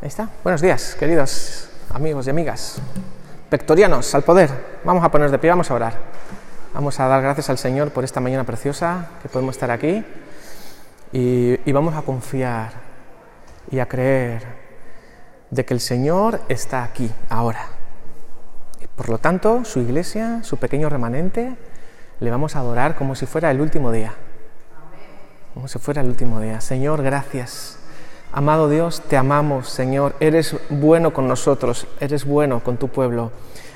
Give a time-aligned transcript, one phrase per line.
[0.00, 0.28] Ahí está.
[0.44, 2.80] Buenos días, queridos amigos y amigas.
[3.50, 4.48] Pectorianos, al poder.
[4.84, 5.94] Vamos a poner de pie, vamos a orar.
[6.72, 10.04] Vamos a dar gracias al Señor por esta mañana preciosa que podemos estar aquí.
[11.12, 12.74] Y, y vamos a confiar
[13.72, 14.46] y a creer
[15.50, 17.66] de que el Señor está aquí, ahora.
[18.94, 21.56] Por lo tanto, su iglesia, su pequeño remanente,
[22.20, 24.14] le vamos a adorar como si fuera el último día.
[25.54, 26.60] Como si fuera el último día.
[26.60, 27.77] Señor, gracias
[28.30, 30.14] Amado Dios, te amamos, Señor.
[30.20, 33.30] Eres bueno con nosotros, eres bueno con tu pueblo.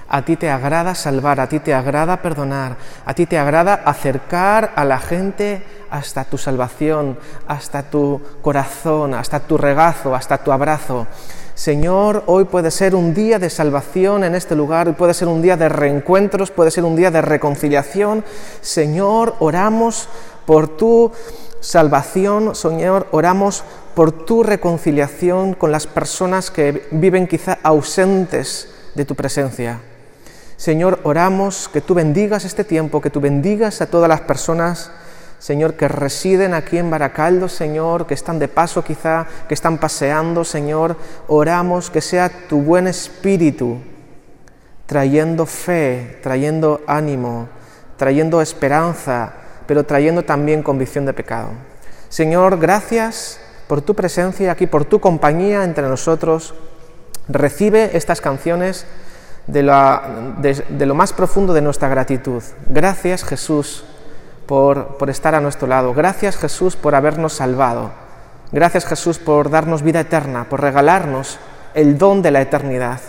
[0.08, 2.76] A ti te agrada salvar, a ti te agrada perdonar,
[3.06, 9.40] a ti te agrada acercar a la gente hasta tu salvación, hasta tu corazón, hasta
[9.40, 11.06] tu regazo, hasta tu abrazo.
[11.54, 15.40] Señor, hoy puede ser un día de salvación en este lugar, hoy puede ser un
[15.40, 18.22] día de reencuentros, puede ser un día de reconciliación.
[18.60, 20.10] Señor, oramos
[20.44, 21.10] por tu
[21.60, 29.14] salvación, Señor, oramos por tu reconciliación con las personas que viven quizá ausentes de tu
[29.14, 29.80] presencia.
[30.56, 34.90] Señor, oramos que tú bendigas este tiempo, que tú bendigas a todas las personas,
[35.38, 40.44] Señor, que residen aquí en Baracaldo, Señor, que están de paso quizá, que están paseando,
[40.44, 40.96] Señor.
[41.26, 43.78] Oramos que sea tu buen espíritu
[44.86, 47.48] trayendo fe, trayendo ánimo,
[47.96, 49.32] trayendo esperanza,
[49.66, 51.48] pero trayendo también convicción de pecado.
[52.08, 56.54] Señor, gracias por tu presencia aquí, por tu compañía entre nosotros.
[57.28, 58.86] Recibe estas canciones
[59.46, 62.42] de, lo más profundo de nuestra gratitud.
[62.68, 63.84] Gracias Jesús
[64.46, 65.94] por, por estar a nuestro lado.
[65.94, 67.90] Gracias Jesús por habernos salvado.
[68.50, 71.38] Gracias Jesús por darnos vida eterna, por regalarnos
[71.74, 73.00] el don de la eternidad.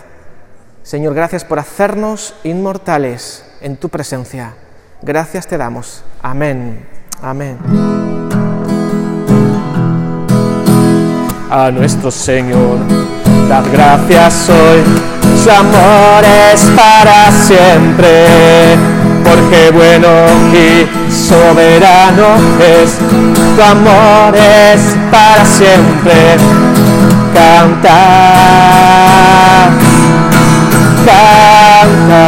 [0.82, 4.54] Señor, gracias por hacernos inmortales en tu presencia.
[5.02, 6.04] Gracias te damos.
[6.22, 6.86] Amén.
[7.22, 8.23] Amén.
[11.54, 12.80] A nuestro Señor.
[13.48, 14.82] Dad gracias hoy,
[15.40, 18.26] su amor es para siempre,
[19.22, 20.08] porque bueno
[20.52, 22.26] y soberano
[22.58, 22.98] es,
[23.56, 26.36] tu amor es para siempre.
[27.32, 28.00] Canta,
[31.06, 32.24] canta,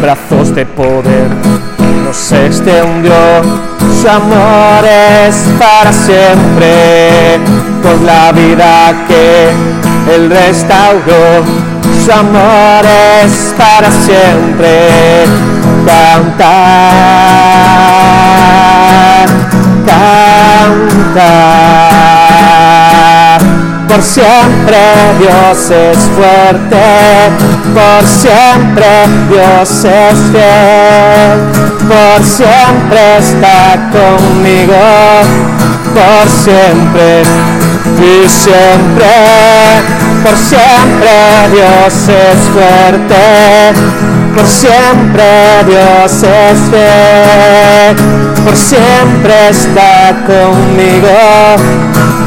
[0.00, 1.28] brazos de poder
[2.04, 3.12] nos extendió
[4.00, 7.38] su amor es para siempre,
[7.82, 9.50] por la vida que
[10.14, 11.44] Él restauró.
[12.04, 12.84] Su amor
[13.24, 15.24] es para siempre.
[15.86, 16.46] Cantar,
[19.86, 20.26] cantar.
[23.88, 24.78] Por siempre
[25.18, 26.84] Dios es fuerte,
[27.74, 28.86] por siempre
[29.30, 34.74] Dios es fiel por siempre está conmigo,
[35.94, 37.22] por siempre
[37.98, 39.06] y siempre,
[40.22, 41.12] por siempre
[41.52, 43.24] Dios es fuerte,
[44.34, 45.24] por siempre
[45.66, 47.96] Dios es fiel,
[48.44, 51.18] por siempre está conmigo,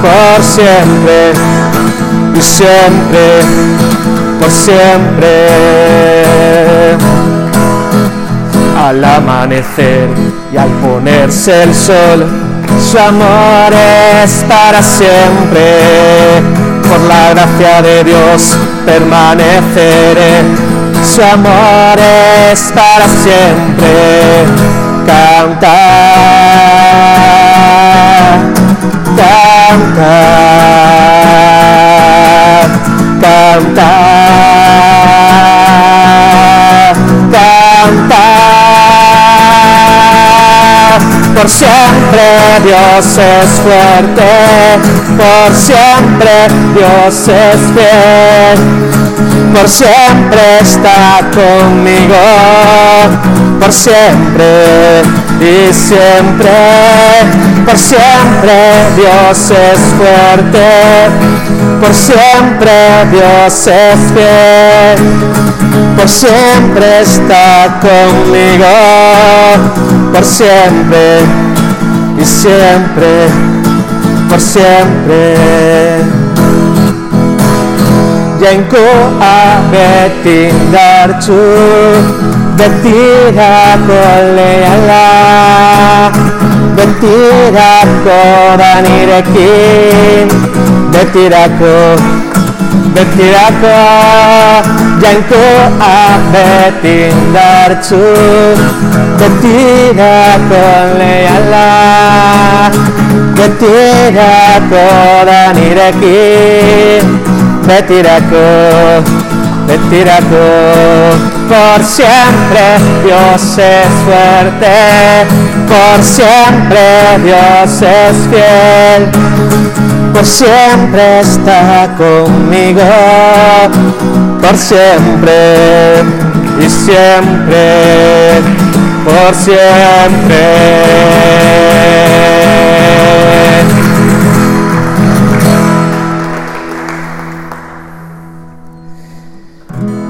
[0.02, 1.34] por siempre
[2.36, 3.42] y siempre,
[4.40, 5.90] por siempre
[8.88, 10.08] al amanecer
[10.54, 12.26] y al ponerse el sol.
[12.80, 13.74] Su amor
[14.24, 16.42] es para siempre,
[16.88, 20.44] por la gracia de Dios permaneceré.
[21.04, 21.98] Su amor
[22.52, 24.46] es para siempre.
[25.06, 25.78] Canta,
[29.18, 30.49] canta,
[41.40, 42.22] por siempre
[42.66, 44.30] Dios es fuerte,
[45.18, 46.32] por siempre
[46.76, 48.60] Dios es fiel,
[49.54, 52.18] por siempre está conmigo,
[53.58, 55.02] por siempre
[55.40, 56.52] y siempre,
[57.66, 58.54] por siempre
[58.98, 60.68] Dios es fuerte,
[61.80, 62.72] por siempre
[63.12, 64.98] Dios es fiel,
[65.96, 68.66] por siempre está conmigo,
[70.14, 71.20] por siempre
[72.22, 73.28] y siempre,
[74.30, 75.36] por siempre.
[78.42, 78.78] Yanko
[79.22, 81.40] a betin dartsu
[82.58, 84.02] betirako
[84.36, 85.08] lehala
[86.78, 88.20] betirako
[88.62, 90.28] da nirekin
[90.94, 91.76] betirako
[92.96, 93.78] betirako
[95.04, 95.44] jainko
[95.92, 96.98] abeti
[99.20, 99.50] indartzu
[100.00, 100.64] betirako
[101.00, 101.68] lehala
[103.36, 104.86] betirako
[105.26, 107.20] da nirekin
[107.68, 108.48] betirako
[109.68, 110.48] betirako
[111.50, 115.26] por siempre Dios es fuerte.
[115.68, 116.80] Por siempre
[117.24, 119.10] Dios es fiel.
[120.14, 122.82] Por siempre está conmigo.
[124.42, 126.04] Por siempre
[126.64, 128.44] y siempre
[129.06, 129.60] por siempre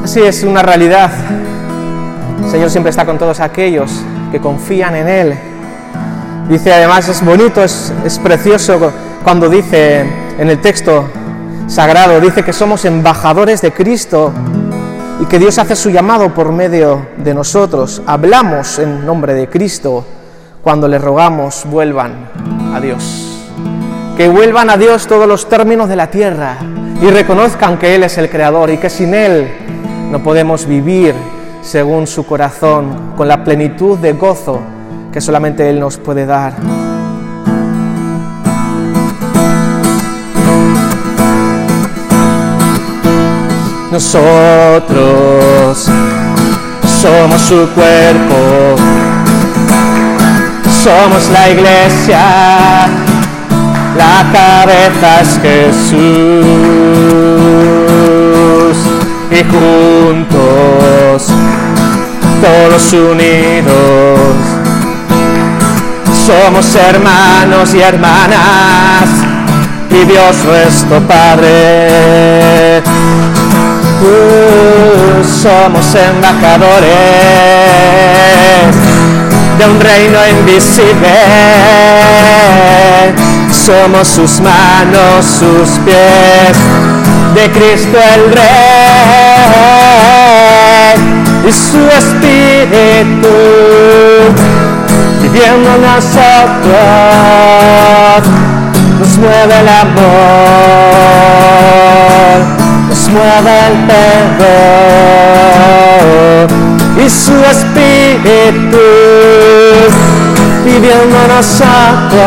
[0.03, 1.11] Así es una realidad.
[2.43, 3.91] El Señor siempre está con todos aquellos
[4.31, 5.37] que confían en Él.
[6.49, 8.91] Dice además, es bonito, es, es precioso
[9.23, 9.99] cuando dice
[10.39, 11.07] en el texto
[11.67, 14.33] sagrado, dice que somos embajadores de Cristo
[15.19, 18.01] y que Dios hace su llamado por medio de nosotros.
[18.05, 20.05] Hablamos en nombre de Cristo
[20.63, 22.29] cuando le rogamos vuelvan
[22.73, 23.25] a Dios.
[24.15, 26.57] Que vuelvan a Dios todos los términos de la tierra
[27.01, 29.49] y reconozcan que Él es el Creador y que sin Él
[30.11, 31.13] no podemos vivir
[31.61, 34.59] según su corazón, con la plenitud de gozo
[35.11, 36.53] que solamente Él nos puede dar.
[43.91, 45.89] Nosotros.
[47.01, 48.75] Somos su cuerpo,
[50.83, 52.19] somos la iglesia,
[53.95, 55.97] la cabeza es Jesús.
[59.31, 61.31] Y juntos,
[62.41, 64.19] todos unidos,
[66.25, 69.07] somos hermanos y hermanas.
[69.89, 72.83] Y Dios nuestro Padre.
[74.01, 76.87] Uh, somos embajadores
[79.57, 81.09] de un reino invisible.
[83.51, 86.57] Somos sus manos, sus pies,
[87.35, 88.49] de Cristo el Rey
[91.47, 93.27] y su Espíritu
[95.21, 96.79] viviendo en nosotros
[98.99, 100.09] nos mueve el amor,
[103.09, 104.49] nos mueve el perdón
[107.03, 108.77] y su Espíritu
[110.65, 112.19] viviendo en nosotros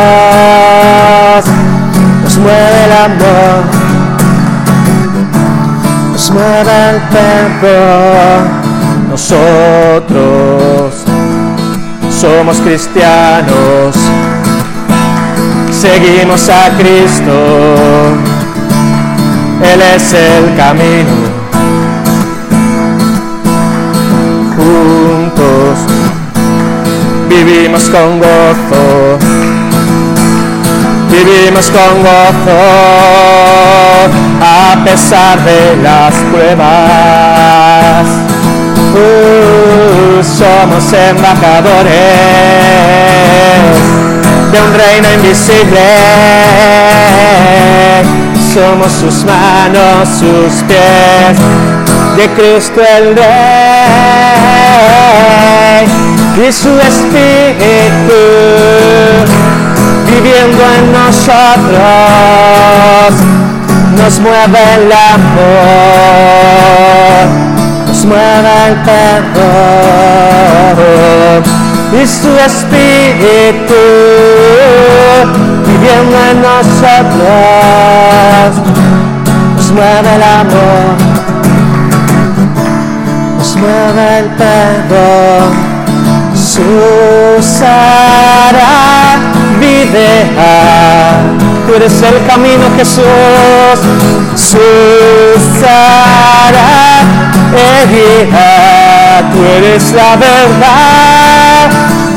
[2.24, 3.82] nos mueve el amor
[6.32, 7.00] mueva el
[9.10, 10.94] Nosotros
[12.10, 13.94] somos cristianos,
[15.70, 17.32] seguimos a Cristo,
[19.64, 21.10] Él es el camino.
[24.56, 25.78] Juntos
[27.28, 29.18] vivimos con gozo,
[31.10, 32.58] vivimos con gozo
[34.40, 38.06] a pesar de las pruebas.
[38.94, 41.92] Uh, somos embajadores
[44.52, 45.80] de un reino invisible.
[48.52, 51.38] Somos sus manos, sus pies,
[52.16, 53.32] de Cristo el Rey.
[56.46, 58.14] Y su Espíritu
[60.06, 61.82] viviendo en nosotros
[63.96, 65.42] nos mueve el amor,
[67.86, 69.82] nos mueve el perdón
[71.92, 73.74] y su espíritu
[75.72, 77.66] viviendo en nosotros,
[79.56, 80.96] nos mueve el amor,
[83.38, 85.72] nos mueve el perdón,
[86.34, 87.52] Susara
[89.60, 91.22] videa
[91.66, 93.04] tú eres el camino Jesús,
[94.34, 94.60] Susara
[97.82, 101.70] Eguía, tú eres la verdad,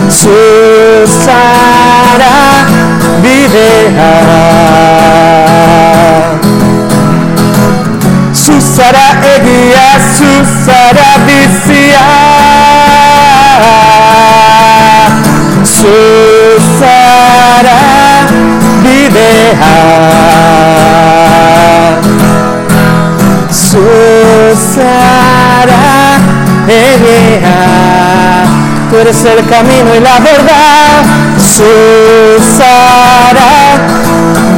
[0.09, 1.35] Susara
[3.21, 4.11] bidea.
[8.33, 12.05] Zuzara egia, zuzara bizia.
[16.85, 17.79] Zuzara
[18.83, 19.73] bidea.
[24.85, 25.83] Zuzara
[26.67, 27.55] egia.
[28.89, 31.03] Tú eres el camino y la verdad.
[31.37, 32.77] Susara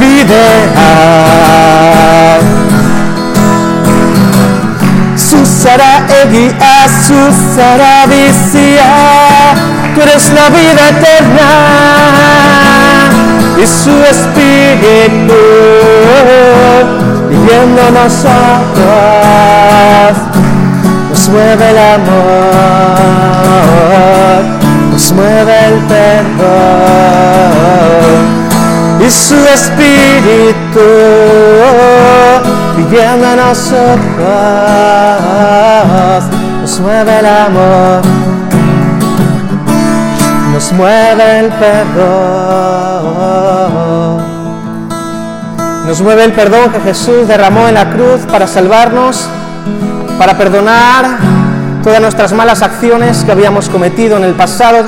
[0.00, 1.38] Videha.
[5.16, 8.90] Susara Egia, Susara Vicia,
[9.94, 11.50] tú eres la vida eterna
[13.62, 15.34] y su espíritu
[17.50, 18.28] en nosotros
[21.28, 22.52] mueve el amor,
[24.90, 26.48] nos mueve el perdón
[29.00, 30.80] y su espíritu
[32.76, 34.08] viviendo en nosotros
[36.60, 38.02] nos mueve el amor,
[40.52, 42.78] nos mueve el perdón.
[45.88, 49.26] Nos mueve el perdón que Jesús derramó en la cruz para salvarnos,
[50.18, 51.18] para perdonar
[51.82, 54.78] todas nuestras malas acciones que habíamos cometido en el pasado,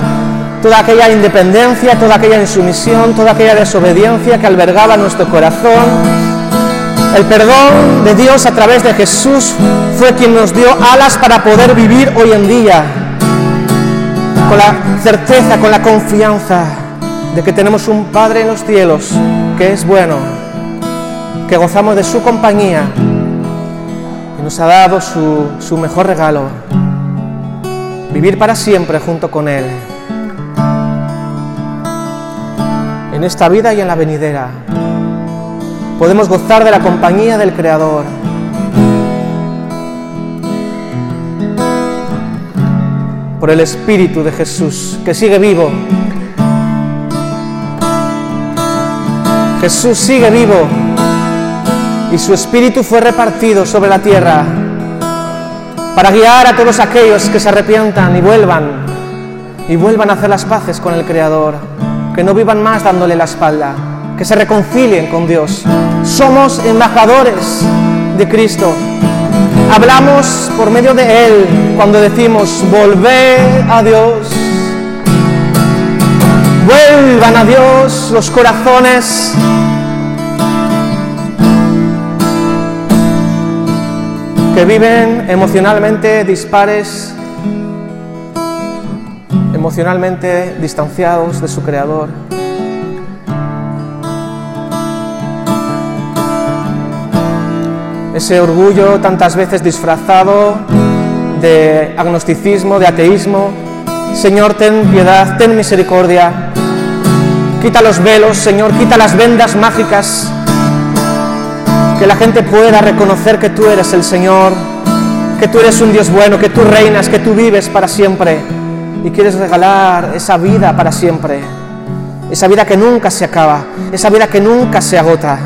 [0.61, 6.21] toda aquella independencia, toda aquella insumisión, toda aquella desobediencia que albergaba nuestro corazón.
[7.17, 9.55] El perdón de Dios a través de Jesús
[9.99, 12.85] fue quien nos dio alas para poder vivir hoy en día,
[14.49, 16.65] con la certeza, con la confianza
[17.35, 19.11] de que tenemos un Padre en los cielos
[19.57, 20.17] que es bueno,
[21.49, 22.83] que gozamos de su compañía
[24.51, 26.49] nos ha dado su, su mejor regalo,
[28.13, 29.65] vivir para siempre junto con Él,
[33.13, 34.49] en esta vida y en la venidera.
[36.01, 38.05] Podemos gozar de la compañía del Creador.
[43.39, 45.71] Por el Espíritu de Jesús, que sigue vivo.
[49.61, 50.80] Jesús sigue vivo
[52.13, 54.45] y su espíritu fue repartido sobre la tierra
[55.95, 58.87] para guiar a todos aquellos que se arrepientan y vuelvan
[59.69, 61.55] y vuelvan a hacer las paces con el Creador,
[62.15, 63.75] que no vivan más dándole la espalda,
[64.19, 65.65] que se reconcilien con Dios.
[66.03, 67.65] Somos embajadores
[68.19, 68.73] de Cristo.
[69.73, 74.29] Hablamos por medio de Él cuando decimos, volver a Dios.
[76.67, 79.35] Vuelvan a Dios los corazones
[84.61, 87.15] que viven emocionalmente dispares,
[89.55, 92.11] emocionalmente distanciados de su Creador.
[98.15, 100.59] Ese orgullo tantas veces disfrazado
[101.41, 103.49] de agnosticismo, de ateísmo.
[104.13, 106.53] Señor, ten piedad, ten misericordia.
[107.63, 110.31] Quita los velos, Señor, quita las vendas mágicas
[112.01, 114.55] que la gente pueda reconocer que tú eres el Señor,
[115.39, 118.41] que tú eres un Dios bueno, que tú reinas, que tú vives para siempre.
[119.05, 121.41] Y quieres regalar esa vida para siempre,
[122.31, 125.41] esa vida que nunca se acaba, esa vida que nunca se agota,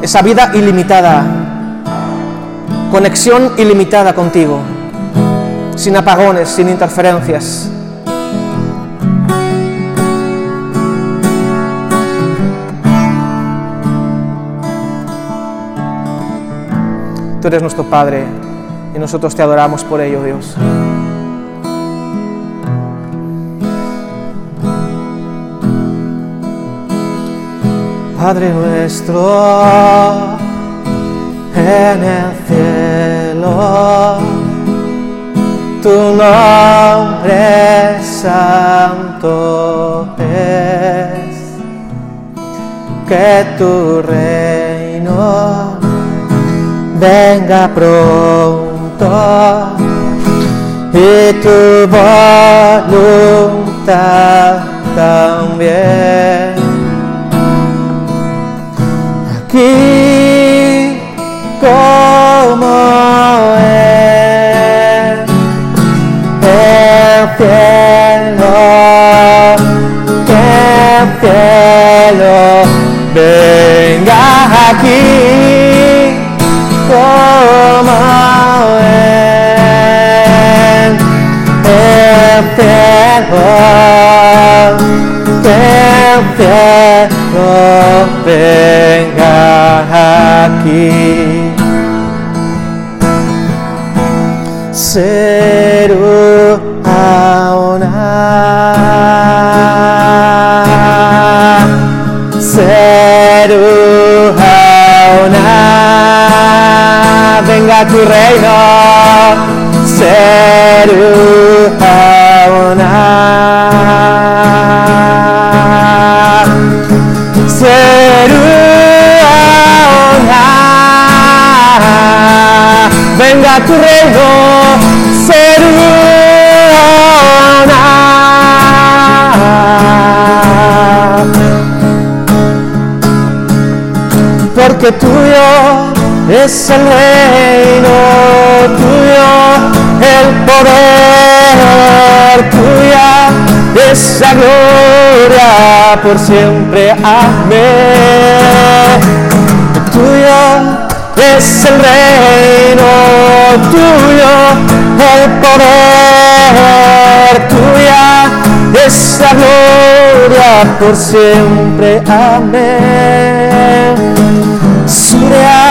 [0.00, 1.24] esa vida ilimitada,
[2.92, 4.60] conexión ilimitada contigo,
[5.74, 7.70] sin apagones, sin interferencias.
[17.44, 18.24] Tú eres nuestro Padre
[18.96, 20.56] y nosotros te adoramos por ello, Dios.
[28.18, 30.38] Padre nuestro
[31.54, 34.16] en el cielo,
[35.82, 41.36] tu nombre santo es,
[43.06, 45.73] que tu reino
[47.04, 49.08] venga pronto
[50.92, 51.60] y tu
[53.46, 53.92] voluntad
[54.96, 56.54] también.
[59.36, 59.74] Aquí
[61.60, 62.76] como
[63.58, 65.26] en
[66.42, 67.28] el
[83.30, 89.84] cielo, el cielo, venga
[90.44, 91.54] aquí.
[105.24, 105.50] Auna,
[107.46, 108.58] venga tu reino,
[109.96, 111.06] seru
[111.80, 113.13] auna,
[123.18, 124.26] Venga tu reino,
[134.54, 135.48] Porque tuyo
[136.28, 137.96] es el reino,
[138.76, 139.28] tuyo
[140.02, 140.90] el poder,
[142.50, 143.23] tuya
[143.74, 146.90] es la gloria por siempre.
[146.92, 147.54] Amén.
[149.92, 150.84] Tuyo
[151.16, 152.84] es el reino,
[153.70, 154.32] tuyo
[154.98, 158.04] el poder, tuya
[158.86, 162.02] es gloria por siempre.
[162.08, 163.94] Amén.
[164.86, 165.64] Surya,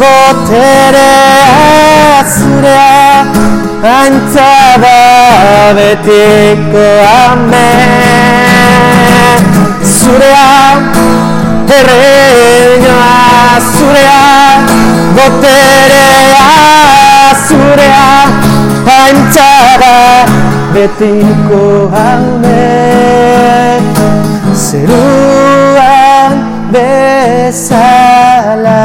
[0.00, 1.24] boterea
[2.34, 2.96] zurea
[4.00, 4.98] Antza da
[5.76, 6.86] betiko
[7.24, 7.68] ame
[9.82, 10.48] Zurea
[11.78, 13.12] Erreinoa
[13.72, 14.20] zurea
[15.16, 16.44] Boterea
[17.46, 18.08] zurea
[19.00, 19.50] Antza
[19.82, 19.96] da
[20.74, 21.62] betiko
[21.92, 22.64] ame
[24.54, 26.32] Zeruan
[26.72, 28.82] bezala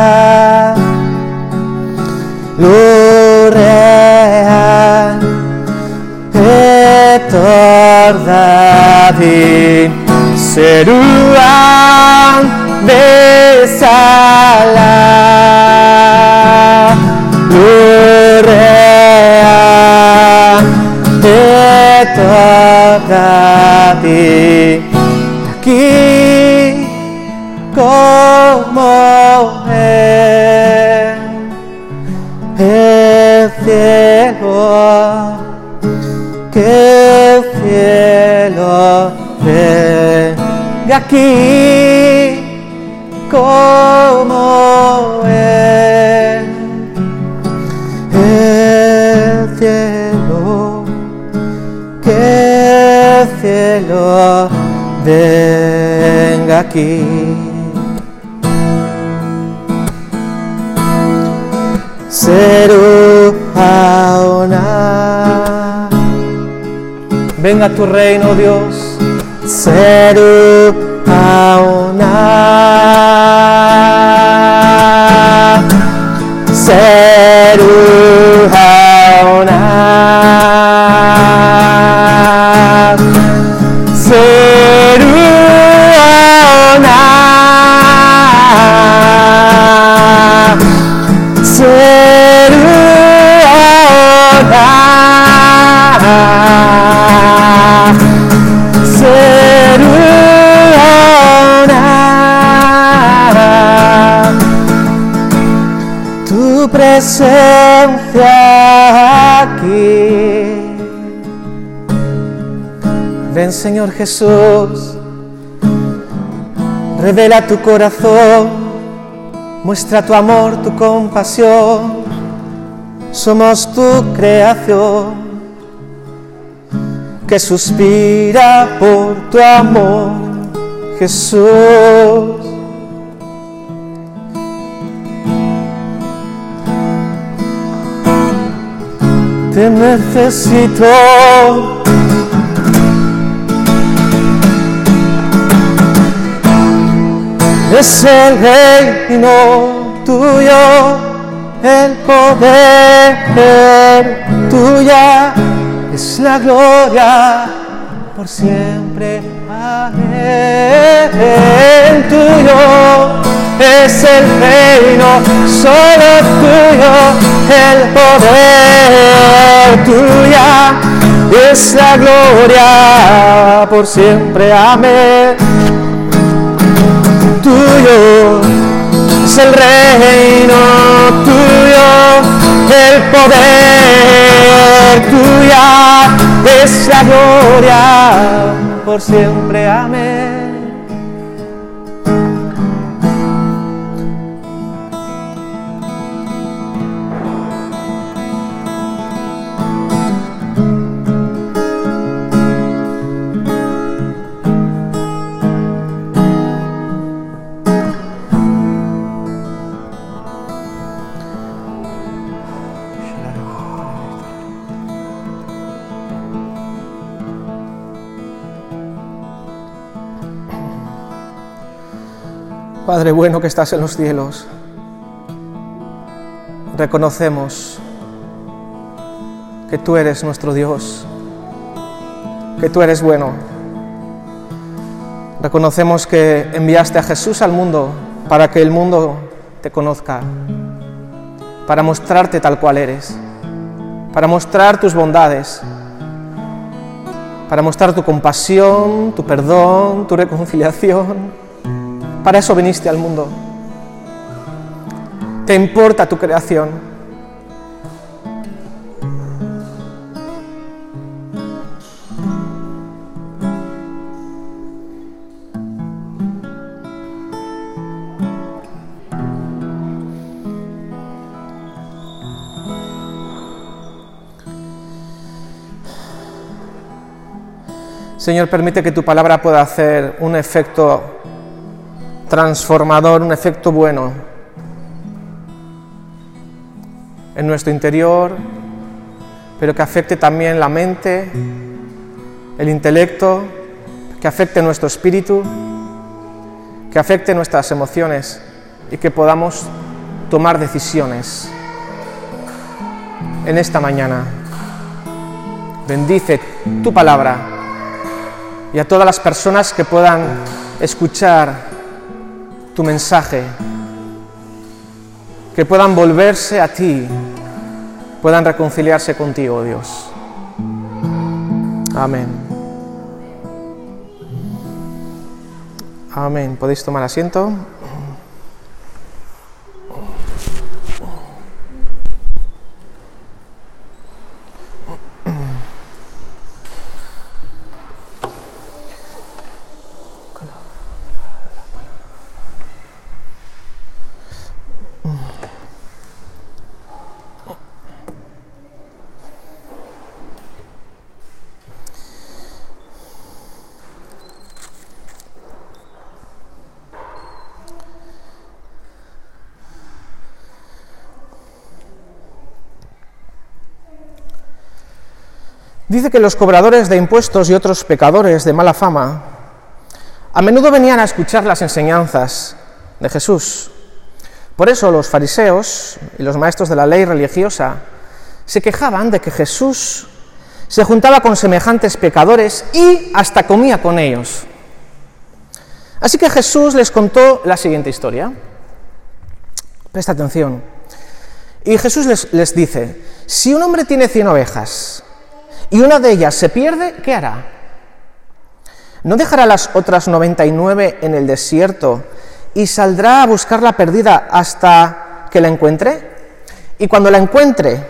[9.11, 9.91] adi
[10.53, 11.35] zeruan
[12.87, 14.27] bezala.
[17.51, 18.80] Lurrean
[62.09, 64.63] Seru Aona.
[67.39, 68.97] Venga tu reino, Dios.
[69.45, 70.73] Seru
[71.07, 72.15] Aona.
[76.53, 77.90] Seru
[113.51, 114.95] Señor Jesús,
[117.01, 118.49] revela tu corazón,
[119.63, 122.01] muestra tu amor, tu compasión.
[123.11, 125.13] Somos tu creación
[127.27, 130.11] que suspira por tu amor,
[130.97, 131.41] Jesús.
[139.53, 140.85] Te necesito.
[147.77, 150.97] Es el reino tuyo,
[151.63, 153.23] el poder
[154.49, 155.33] tuya,
[155.93, 157.45] es la gloria
[158.15, 159.21] por siempre.
[159.49, 161.11] Amén.
[162.09, 163.21] Tuyo
[163.59, 166.09] es el reino, solo
[166.41, 166.93] tuyo,
[167.69, 170.47] el poder tuya,
[171.51, 174.51] es la gloria por siempre.
[174.51, 175.50] Amén
[177.41, 178.41] tuyo
[179.25, 180.55] es el reino
[181.23, 181.87] tuyo,
[182.85, 185.65] el poder tuya
[186.63, 187.81] es la gloria
[188.85, 189.69] por siempre.
[189.69, 190.00] Amén.
[223.01, 224.45] Padre bueno que estás en los cielos,
[226.77, 227.79] reconocemos
[229.71, 231.03] que tú eres nuestro Dios,
[232.59, 233.31] que tú eres bueno,
[235.41, 237.89] Reconocemos que enviaste a Jesús al mundo
[238.29, 239.15] para que el mundo
[239.63, 240.21] te conozca,
[241.65, 243.17] para mostrarte tal cual eres,
[244.13, 245.59] para mostrar tus bondades,
[247.49, 251.50] para mostrar tu compasión, tu perdón, tu reconciliación.
[252.23, 253.27] Para eso viniste al mundo.
[255.45, 256.91] Te importa tu creación.
[278.17, 281.20] Señor, permite que tu palabra pueda hacer un efecto
[282.31, 284.13] transformador, un efecto bueno
[287.35, 288.31] en nuestro interior,
[289.59, 291.29] pero que afecte también la mente,
[292.57, 293.43] el intelecto,
[294.21, 295.43] que afecte nuestro espíritu,
[296.89, 298.41] que afecte nuestras emociones
[298.89, 299.65] y que podamos
[300.29, 301.49] tomar decisiones
[303.45, 304.23] en esta mañana.
[305.85, 306.39] Bendice
[306.81, 307.35] tu palabra
[308.71, 310.21] y a todas las personas que puedan
[310.79, 311.70] escuchar
[312.75, 313.43] tu mensaje,
[315.55, 317.07] que puedan volverse a ti,
[318.21, 320.11] puedan reconciliarse contigo, Dios.
[321.95, 322.27] Amén.
[326.13, 326.57] Amén.
[326.57, 327.51] ¿Podéis tomar asiento?
[365.91, 369.23] Dice que los cobradores de impuestos y otros pecadores de mala fama
[370.31, 372.55] a menudo venían a escuchar las enseñanzas
[373.01, 373.69] de Jesús.
[374.55, 377.75] Por eso los fariseos y los maestros de la ley religiosa
[378.45, 380.07] se quejaban de que Jesús
[380.69, 384.43] se juntaba con semejantes pecadores y hasta comía con ellos.
[385.99, 388.31] Así que Jesús les contó la siguiente historia.
[389.91, 390.63] Presta atención.
[391.65, 395.03] Y Jesús les, les dice, si un hombre tiene cien ovejas
[395.71, 397.45] y una de ellas se pierde, ¿qué hará?
[399.03, 402.03] ¿No dejará las otras 99 en el desierto
[402.53, 406.11] y saldrá a buscar la perdida hasta que la encuentre?
[406.77, 407.87] Y cuando la encuentre,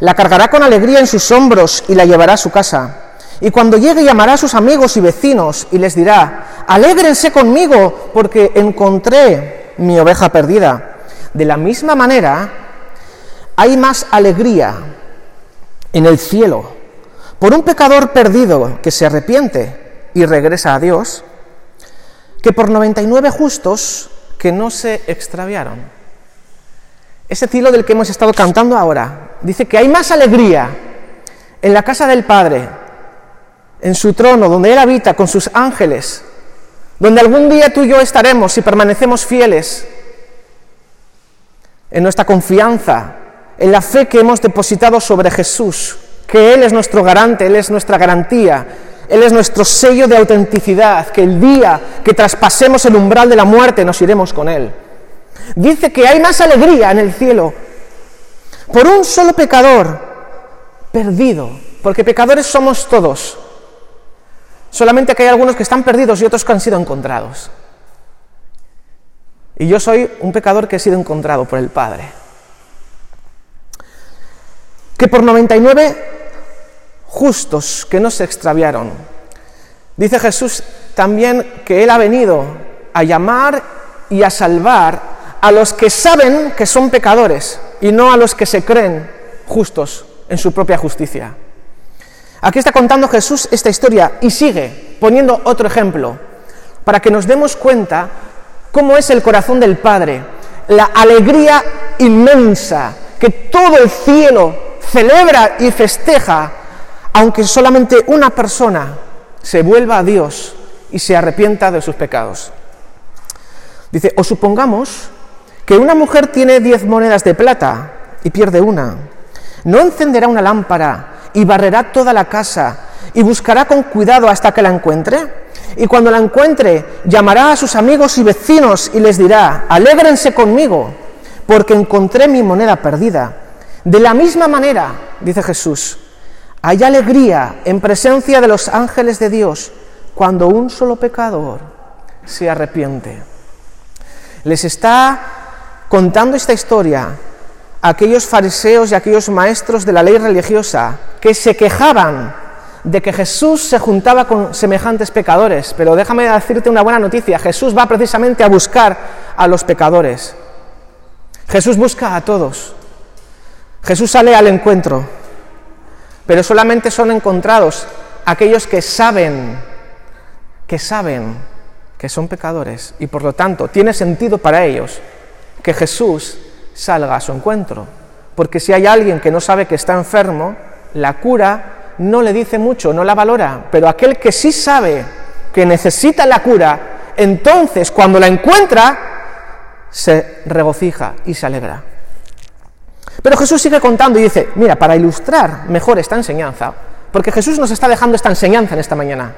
[0.00, 2.96] la cargará con alegría en sus hombros y la llevará a su casa.
[3.40, 8.50] Y cuando llegue llamará a sus amigos y vecinos y les dirá, alégrense conmigo porque
[8.56, 10.96] encontré mi oveja perdida.
[11.32, 12.50] De la misma manera,
[13.54, 14.74] hay más alegría
[15.92, 16.81] en el cielo
[17.42, 19.76] por un pecador perdido que se arrepiente
[20.14, 21.24] y regresa a Dios,
[22.40, 25.80] que por 99 justos que no se extraviaron.
[27.28, 30.70] Ese cielo del que hemos estado cantando ahora dice que hay más alegría
[31.60, 32.68] en la casa del Padre,
[33.80, 36.22] en su trono, donde Él habita con sus ángeles,
[37.00, 39.84] donde algún día tú y yo estaremos si permanecemos fieles
[41.90, 43.16] en nuestra confianza,
[43.58, 45.98] en la fe que hemos depositado sobre Jesús,
[46.32, 48.66] que Él es nuestro garante, Él es nuestra garantía,
[49.06, 53.44] Él es nuestro sello de autenticidad, que el día que traspasemos el umbral de la
[53.44, 54.72] muerte nos iremos con Él.
[55.54, 57.52] Dice que hay más alegría en el cielo
[58.72, 60.00] por un solo pecador
[60.90, 61.50] perdido,
[61.82, 63.36] porque pecadores somos todos.
[64.70, 67.50] Solamente que hay algunos que están perdidos y otros que han sido encontrados.
[69.58, 72.10] Y yo soy un pecador que he sido encontrado por el Padre.
[74.96, 76.21] Que por 99
[77.12, 78.90] justos que no se extraviaron.
[79.98, 80.62] Dice Jesús
[80.94, 82.42] también que Él ha venido
[82.94, 83.62] a llamar
[84.08, 85.00] y a salvar
[85.38, 89.10] a los que saben que son pecadores y no a los que se creen
[89.46, 91.34] justos en su propia justicia.
[92.40, 96.18] Aquí está contando Jesús esta historia y sigue poniendo otro ejemplo
[96.82, 98.08] para que nos demos cuenta
[98.72, 100.24] cómo es el corazón del Padre,
[100.68, 101.62] la alegría
[101.98, 106.61] inmensa que todo el cielo celebra y festeja
[107.12, 108.94] aunque solamente una persona
[109.42, 110.54] se vuelva a Dios
[110.90, 112.52] y se arrepienta de sus pecados.
[113.90, 115.08] Dice, o supongamos
[115.64, 117.92] que una mujer tiene diez monedas de plata
[118.24, 118.96] y pierde una.
[119.64, 122.78] ¿No encenderá una lámpara y barrerá toda la casa
[123.14, 125.42] y buscará con cuidado hasta que la encuentre?
[125.76, 130.92] Y cuando la encuentre, llamará a sus amigos y vecinos y les dirá, alégrense conmigo,
[131.46, 133.36] porque encontré mi moneda perdida.
[133.84, 135.98] De la misma manera, dice Jesús,
[136.62, 139.72] hay alegría en presencia de los ángeles de Dios
[140.14, 141.58] cuando un solo pecador
[142.24, 143.20] se arrepiente.
[144.44, 145.20] Les está
[145.88, 147.08] contando esta historia
[147.80, 152.34] a aquellos fariseos y aquellos maestros de la ley religiosa que se quejaban
[152.84, 157.76] de que Jesús se juntaba con semejantes pecadores, pero déjame decirte una buena noticia, Jesús
[157.76, 158.96] va precisamente a buscar
[159.36, 160.34] a los pecadores.
[161.48, 162.74] Jesús busca a todos.
[163.82, 165.04] Jesús sale al encuentro,
[166.32, 167.86] pero solamente son encontrados
[168.24, 169.54] aquellos que saben,
[170.66, 171.36] que saben
[171.98, 174.98] que son pecadores y por lo tanto tiene sentido para ellos
[175.62, 176.38] que Jesús
[176.72, 177.86] salga a su encuentro.
[178.34, 180.56] Porque si hay alguien que no sabe que está enfermo,
[180.94, 185.04] la cura no le dice mucho, no la valora, pero aquel que sí sabe
[185.52, 188.98] que necesita la cura, entonces cuando la encuentra,
[189.90, 191.91] se regocija y se alegra.
[193.20, 196.72] Pero Jesús sigue contando y dice, mira, para ilustrar mejor esta enseñanza,
[197.10, 199.32] porque Jesús nos está dejando esta enseñanza en esta mañana,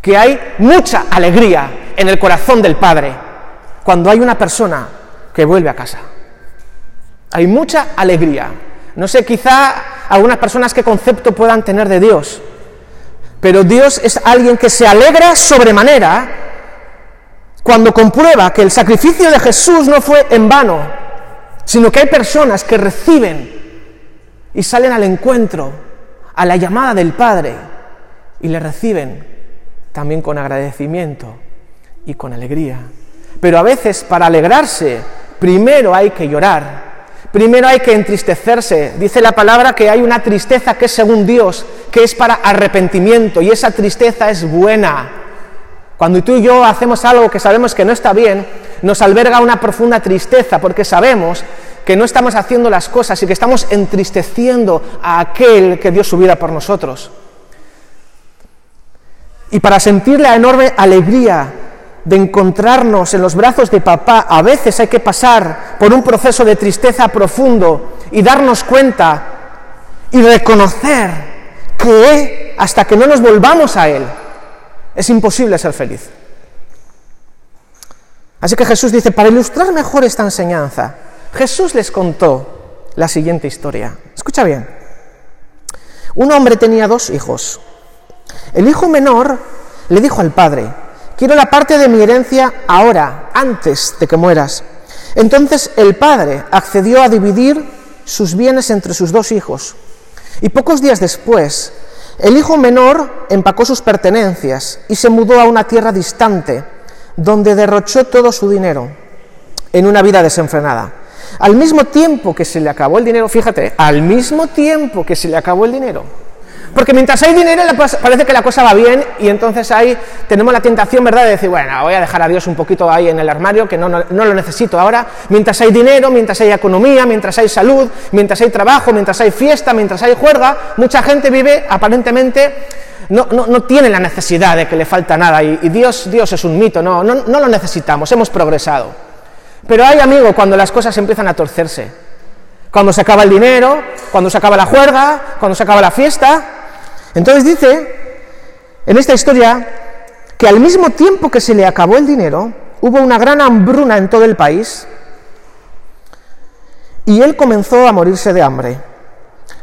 [0.00, 3.14] que hay mucha alegría en el corazón del Padre
[3.82, 4.86] cuando hay una persona
[5.34, 5.98] que vuelve a casa.
[7.32, 8.48] Hay mucha alegría.
[8.96, 9.74] No sé, quizá
[10.08, 12.40] algunas personas qué concepto puedan tener de Dios,
[13.40, 16.28] pero Dios es alguien que se alegra sobremanera
[17.62, 20.80] cuando comprueba que el sacrificio de Jesús no fue en vano,
[21.64, 23.50] sino que hay personas que reciben
[24.52, 25.72] y salen al encuentro,
[26.34, 27.54] a la llamada del Padre,
[28.40, 29.26] y le reciben
[29.92, 31.36] también con agradecimiento
[32.06, 32.78] y con alegría.
[33.40, 35.00] Pero a veces para alegrarse,
[35.38, 36.94] primero hay que llorar,
[37.34, 38.92] Primero hay que entristecerse.
[38.96, 43.42] Dice la palabra que hay una tristeza que es según Dios, que es para arrepentimiento
[43.42, 45.23] y esa tristeza es buena.
[46.04, 48.46] Cuando tú y yo hacemos algo que sabemos que no está bien,
[48.82, 51.42] nos alberga una profunda tristeza porque sabemos
[51.82, 56.18] que no estamos haciendo las cosas y que estamos entristeciendo a aquel que dio su
[56.18, 57.10] vida por nosotros.
[59.50, 61.50] Y para sentir la enorme alegría
[62.04, 66.44] de encontrarnos en los brazos de papá, a veces hay que pasar por un proceso
[66.44, 69.22] de tristeza profundo y darnos cuenta
[70.10, 71.10] y reconocer
[71.78, 74.04] que hasta que no nos volvamos a Él,
[74.94, 76.08] es imposible ser feliz.
[78.40, 80.94] Así que Jesús dice, para ilustrar mejor esta enseñanza,
[81.32, 83.96] Jesús les contó la siguiente historia.
[84.14, 84.68] Escucha bien.
[86.14, 87.60] Un hombre tenía dos hijos.
[88.52, 89.38] El hijo menor
[89.88, 90.72] le dijo al padre,
[91.16, 94.62] quiero la parte de mi herencia ahora, antes de que mueras.
[95.14, 97.64] Entonces el padre accedió a dividir
[98.04, 99.74] sus bienes entre sus dos hijos.
[100.40, 101.72] Y pocos días después,
[102.18, 106.64] el hijo menor empacó sus pertenencias y se mudó a una tierra distante,
[107.16, 108.88] donde derrochó todo su dinero
[109.72, 110.92] en una vida desenfrenada.
[111.38, 115.28] Al mismo tiempo que se le acabó el dinero, fíjate, al mismo tiempo que se
[115.28, 116.04] le acabó el dinero,
[116.74, 117.62] porque mientras hay dinero
[118.02, 119.96] parece que la cosa va bien y entonces ahí
[120.28, 123.08] tenemos la tentación, ¿verdad?, de decir, bueno, voy a dejar a Dios un poquito ahí
[123.08, 125.06] en el armario, que no, lo necesito ahora.
[125.28, 129.72] Mientras hay dinero, mientras hay economía, mientras hay salud, mientras hay trabajo, mientras hay fiesta,
[129.72, 132.66] mientras hay juerga, mucha gente vive aparentemente
[133.10, 136.58] no, no, tiene la necesidad de que le falta nada y, Dios, Dios es un
[136.58, 138.92] mito, no, no, no lo necesitamos, hemos progresado.
[139.68, 141.90] Pero hay, amigo, cuando las cosas empiezan a torcerse,
[142.70, 146.63] cuando se acaba el dinero, cuando se acaba la juerga, cuando se acaba la fiesta,
[147.14, 148.04] entonces dice
[148.86, 149.66] en esta historia
[150.36, 154.10] que al mismo tiempo que se le acabó el dinero, hubo una gran hambruna en
[154.10, 154.86] todo el país
[157.06, 158.78] y él comenzó a morirse de hambre.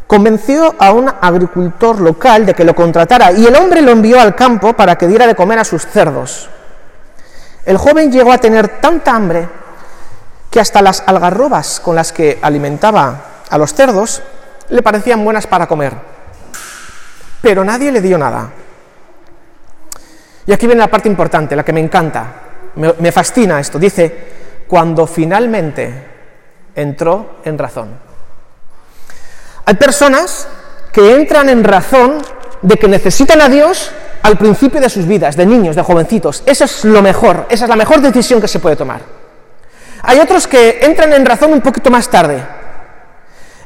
[0.08, 4.36] Convenció a un agricultor local de que lo contratara y el hombre lo envió al
[4.36, 6.50] campo para que diera de comer a sus cerdos.
[7.66, 9.48] El joven llegó a tener tanta hambre
[10.50, 14.22] que hasta las algarrobas con las que alimentaba a los cerdos
[14.70, 16.11] le parecían buenas para comer
[17.42, 18.50] pero nadie le dio nada.
[20.46, 22.26] Y aquí viene la parte importante, la que me encanta,
[22.76, 23.80] me, fascina esto.
[23.80, 25.92] Dice, cuando finalmente
[26.76, 27.90] entró en razón.
[29.66, 30.48] Hay personas
[30.92, 32.18] que entran en razón
[32.62, 33.92] de que necesitan a Dios
[34.24, 36.44] al principio de sus vidas, de niños, de jovencitos.
[36.46, 39.02] Eso es lo mejor, esa es la mejor decisión que se puede tomar.
[40.04, 42.44] Hay otros que entran en razón un poquito más tarde.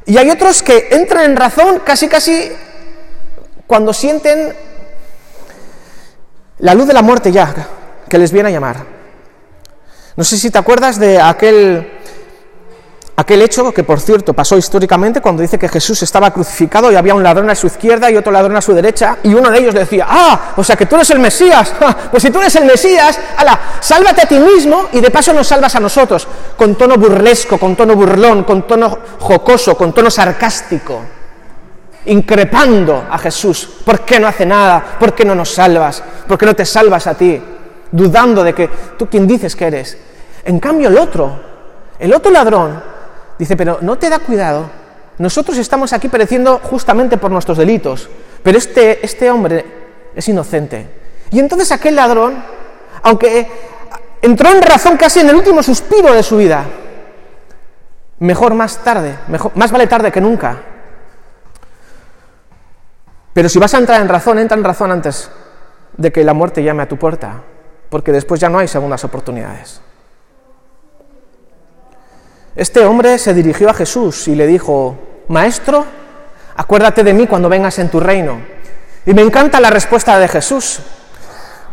[0.05, 2.51] Y hay otros que entran en razón casi casi
[3.67, 4.55] cuando sienten
[6.59, 7.53] la luz de la muerte ya,
[8.07, 8.85] que les viene a llamar.
[10.15, 11.91] No sé si te acuerdas de aquel
[13.17, 17.15] Aquel hecho que, por cierto, pasó históricamente cuando dice que Jesús estaba crucificado y había
[17.15, 19.73] un ladrón a su izquierda y otro ladrón a su derecha, y uno de ellos
[19.73, 21.73] decía, ah, o sea que tú eres el Mesías,
[22.11, 25.47] pues si tú eres el Mesías, ala, sálvate a ti mismo y de paso nos
[25.47, 31.01] salvas a nosotros, con tono burlesco, con tono burlón, con tono jocoso, con tono sarcástico,
[32.05, 34.97] increpando a Jesús, ¿por qué no hace nada?
[34.99, 36.03] ¿Por qué no nos salvas?
[36.27, 37.41] ¿Por qué no te salvas a ti?
[37.91, 39.97] Dudando de que tú quién dices que eres.
[40.43, 41.39] En cambio el otro,
[41.99, 42.95] el otro ladrón,
[43.37, 44.69] Dice, pero no te da cuidado.
[45.17, 48.09] Nosotros estamos aquí pereciendo justamente por nuestros delitos,
[48.43, 49.65] pero este, este hombre
[50.15, 50.87] es inocente.
[51.31, 52.35] Y entonces aquel ladrón,
[53.01, 53.47] aunque
[54.21, 56.65] entró en razón casi en el último suspiro de su vida,
[58.19, 60.61] mejor más tarde, mejor, más vale tarde que nunca.
[63.35, 65.29] Pero si vas a entrar en razón, entra en razón antes
[65.97, 67.41] de que la muerte llame a tu puerta,
[67.89, 69.81] porque después ya no hay segundas oportunidades.
[72.55, 74.95] Este hombre se dirigió a Jesús y le dijo,
[75.27, 75.83] Maestro,
[76.55, 78.39] acuérdate de mí cuando vengas en tu reino.
[79.05, 80.79] Y me encanta la respuesta de Jesús,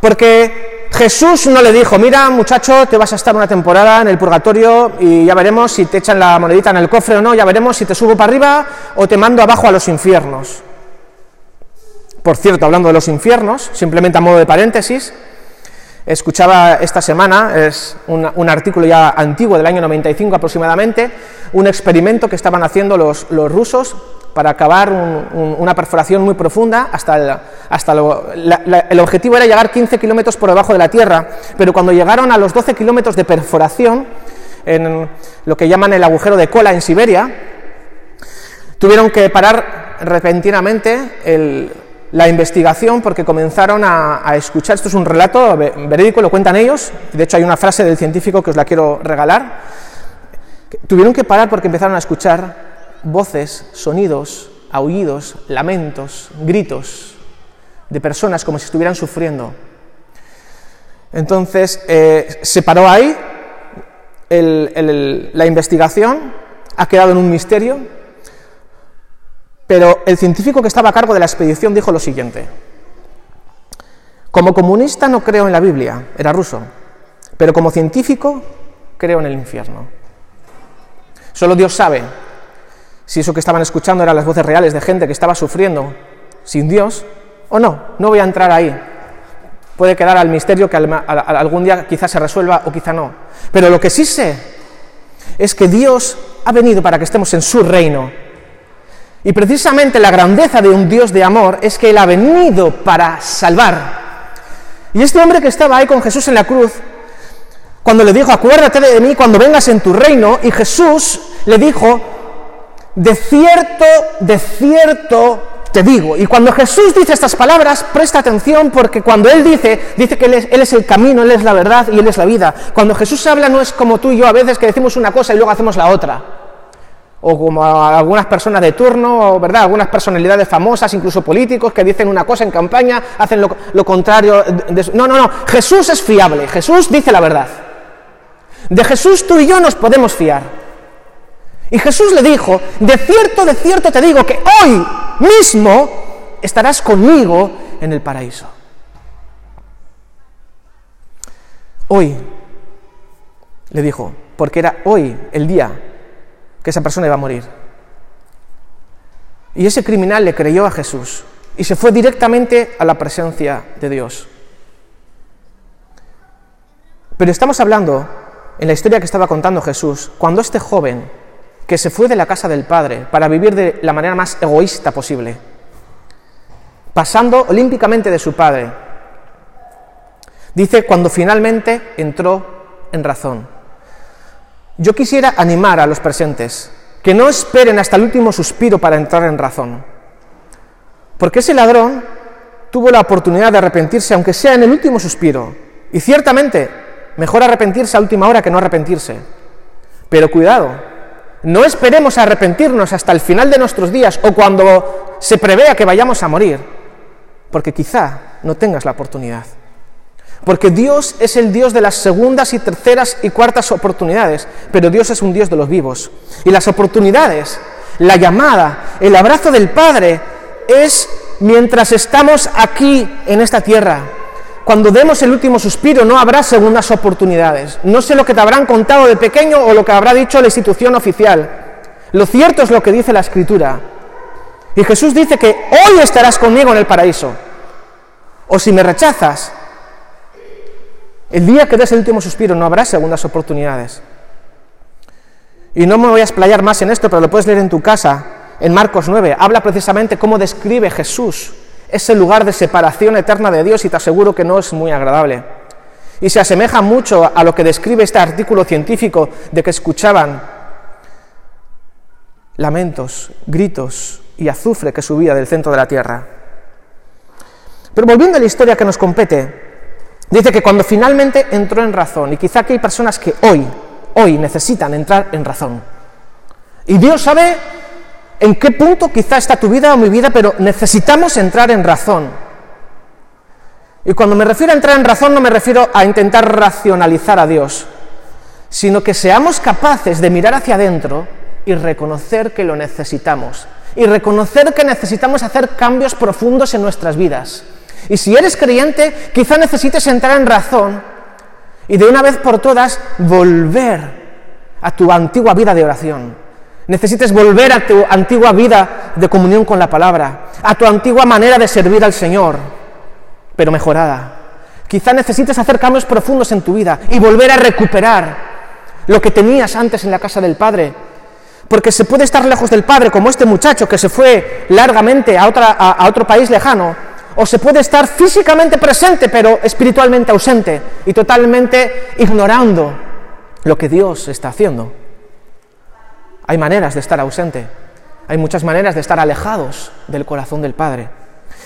[0.01, 4.19] porque Jesús no le dijo, mira muchacho, te vas a estar una temporada en el
[4.19, 7.45] purgatorio y ya veremos si te echan la monedita en el cofre o no, ya
[7.45, 10.65] veremos si te subo para arriba o te mando abajo a los infiernos.
[12.23, 15.13] Por cierto, hablando de los infiernos, simplemente a modo de paréntesis,
[16.05, 21.09] Escuchaba esta semana, es un, artículo ya antiguo del año 95 aproximadamente,
[21.53, 23.95] un experimento que estaban haciendo los, rusos
[24.35, 30.49] para acabar una perforación muy profunda hasta hasta el objetivo era llegar 15 kilómetros por
[30.49, 34.07] debajo de la Tierra, pero cuando llegaron a los 12 kilómetros de perforación,
[34.67, 35.09] en
[35.45, 37.33] lo que llaman el agujero de cola en Siberia,
[38.79, 41.71] tuvieron que parar repentinamente el,
[42.13, 47.25] la investigación porque comenzaron a, escuchar, esto es un relato verídico, lo cuentan ellos, de
[47.25, 49.61] hecho hay una frase del científico que os la quiero regalar,
[50.87, 57.15] tuvieron que parar porque empezaron a escuchar voces, sonidos, aullidos, lamentos, gritos
[57.89, 59.53] de personas como si estuvieran sufriendo.
[61.13, 63.17] Entonces eh, se paró ahí,
[64.29, 66.33] la investigación
[66.77, 67.79] ha quedado en un misterio,
[69.73, 72.47] pero el científico que estaba a cargo de la expedición dijo lo siguiente.
[74.31, 76.61] Como comunista no creo en la Biblia, era ruso,
[77.39, 78.43] pero como científico
[78.99, 79.87] creo en el infierno.
[81.33, 82.03] Solo Dios sabe
[83.07, 85.95] si eso que estaban escuchando eran las voces reales de gente que estaba sufriendo
[86.45, 87.07] sin Dios
[87.49, 87.95] o no.
[87.99, 88.79] No voy a entrar ahí.
[89.75, 93.11] Puede quedar al misterio que algún día quizás se resuelva o quizá no.
[93.51, 94.37] Pero lo que sí sé
[95.39, 98.21] es que Dios ha venido para que estemos en su reino
[99.25, 103.21] y precisamente la grandeza de un Dios de amor es que Él ha venido para
[103.21, 104.03] salvar.
[104.95, 106.73] Y este hombre que estaba ahí con Jesús en la cruz,
[107.85, 112.01] cuando le dijo, acuérdate de mí cuando vengas en tu reino, y Jesús le dijo,
[112.97, 113.85] de cierto,
[114.21, 116.17] de cierto te digo.
[116.17, 120.35] Y cuando Jesús dice estas palabras, presta atención porque cuando Él dice, dice que él
[120.35, 122.55] es, él es, el camino, Él es la verdad y Él es la vida.
[122.75, 125.33] Cuando Jesús habla no es como tú y yo a veces que decimos una cosa
[125.33, 126.42] y luego hacemos la otra
[127.25, 129.63] o como algunas personas de turno, ¿verdad?
[129.63, 134.45] algunas personalidades famosas, incluso políticos, que dicen una cosa en campaña, hacen lo, contrario.
[134.93, 137.47] no, no, no, Jesús es fiable, Jesús dice la verdad.
[138.69, 140.43] De Jesús tú y yo nos podemos fiar.
[141.71, 144.85] Y Jesús le dijo, de cierto, de cierto te digo que hoy
[145.21, 148.47] mismo estarás conmigo en el paraíso.
[151.87, 152.17] Hoy,
[153.71, 155.71] le dijo, porque era hoy el día
[156.63, 157.45] que esa persona iba a morir.
[159.55, 161.25] Y ese criminal le creyó a Jesús
[161.57, 164.29] y se fue directamente a la presencia de Dios.
[167.17, 168.09] Pero estamos hablando,
[168.59, 171.09] en la historia que estaba contando Jesús, cuando este joven,
[171.67, 174.91] que se fue de la casa del Padre para vivir de la manera más egoísta
[174.91, 175.37] posible,
[176.95, 178.73] pasando olímpicamente de su Padre,
[180.55, 183.52] dice cuando finalmente entró en razón.
[184.79, 186.71] Yo quisiera animar a los presentes
[187.03, 189.85] que no esperen hasta el último suspiro para entrar en razón.
[191.19, 192.03] Porque ese ladrón
[192.71, 195.55] tuvo la oportunidad de arrepentirse, aunque sea en el último suspiro.
[195.93, 196.71] Y ciertamente,
[197.17, 199.17] mejor arrepentirse a última hora que no arrepentirse.
[200.09, 200.71] Pero cuidado,
[201.43, 205.85] no esperemos a arrepentirnos hasta el final de nuestros días o cuando se prevea que
[205.85, 206.61] vayamos a morir,
[207.51, 209.45] porque quizá no tengas la oportunidad.
[210.45, 215.11] Porque Dios es el Dios de las segundas y terceras y cuartas oportunidades, pero Dios
[215.11, 216.11] es un Dios de los vivos.
[216.45, 217.61] Y las oportunidades,
[217.99, 220.21] la llamada, el abrazo del Padre
[220.69, 221.09] es
[221.41, 224.01] mientras estamos aquí en esta tierra.
[224.65, 227.81] cuando demos el último suspiro no habrá segundas oportunidades.
[227.83, 230.47] No sé lo que te habrán contado de pequeño o lo que habrá dicho la
[230.47, 231.51] institución oficial.
[232.13, 233.81] Lo cierto es lo que dice la Escritura.
[234.77, 237.33] Y Jesús dice que hoy estarás conmigo en el paraíso.
[238.47, 239.51] O si me rechazas,
[241.33, 244.03] el día que des el último suspiro no habrá segundas oportunidades.
[245.75, 247.81] Y no me voy a explayar más en esto, pero lo puedes leer en tu
[247.81, 248.25] casa,
[248.61, 249.35] en Marcos 9.
[249.39, 251.55] Habla precisamente cómo describe Jesús
[251.89, 255.43] ese lugar de separación eterna de Dios y te aseguro que no es muy agradable.
[256.21, 260.43] Y se asemeja mucho a lo que describe este artículo científico de que escuchaban
[262.57, 266.27] lamentos, gritos y azufre que subía del centro de la Tierra.
[267.95, 269.62] Pero volviendo a la historia que nos compete,
[270.39, 273.67] dice que cuando finalmente entró en razón, y quizá aquí hay personas que hoy,
[274.15, 275.83] hoy necesitan entrar en razón,
[276.87, 277.57] y Dios sabe
[278.41, 282.29] en qué punto quizá está tu vida o mi vida, pero necesitamos entrar en razón.
[284.05, 287.47] Y cuando me refiero a entrar en razón no me refiero a intentar racionalizar a
[287.47, 287.87] Dios,
[288.69, 291.29] sino que seamos capaces de mirar hacia adentro
[291.65, 297.63] y reconocer que lo necesitamos, y reconocer que necesitamos hacer cambios profundos en nuestras vidas.
[298.09, 301.03] Y si eres creyente, quizá necesites entrar en razón
[301.89, 304.23] y de una vez por todas volver
[304.81, 306.43] a tu antigua vida de oración,
[306.87, 311.57] Necesites volver a tu antigua vida de comunión con la palabra, a tu antigua manera
[311.57, 312.57] de servir al Señor,
[313.55, 314.39] pero mejorada.
[314.89, 318.37] Quizá necesites hacer cambios profundos en tu vida y volver a recuperar
[319.07, 320.93] lo que tenías antes en la casa del Padre.
[321.69, 325.45] Porque se puede estar lejos del Padre, como este muchacho que se fue largamente a,
[325.45, 326.95] a otro país lejano,
[327.37, 332.93] o se puede estar físicamente presente, pero espiritualmente ausente y totalmente ignorando
[333.65, 334.93] lo que Dios está haciendo.
[336.47, 337.67] Hay maneras de estar ausente,
[338.29, 341.09] hay muchas maneras de estar alejados del corazón del Padre.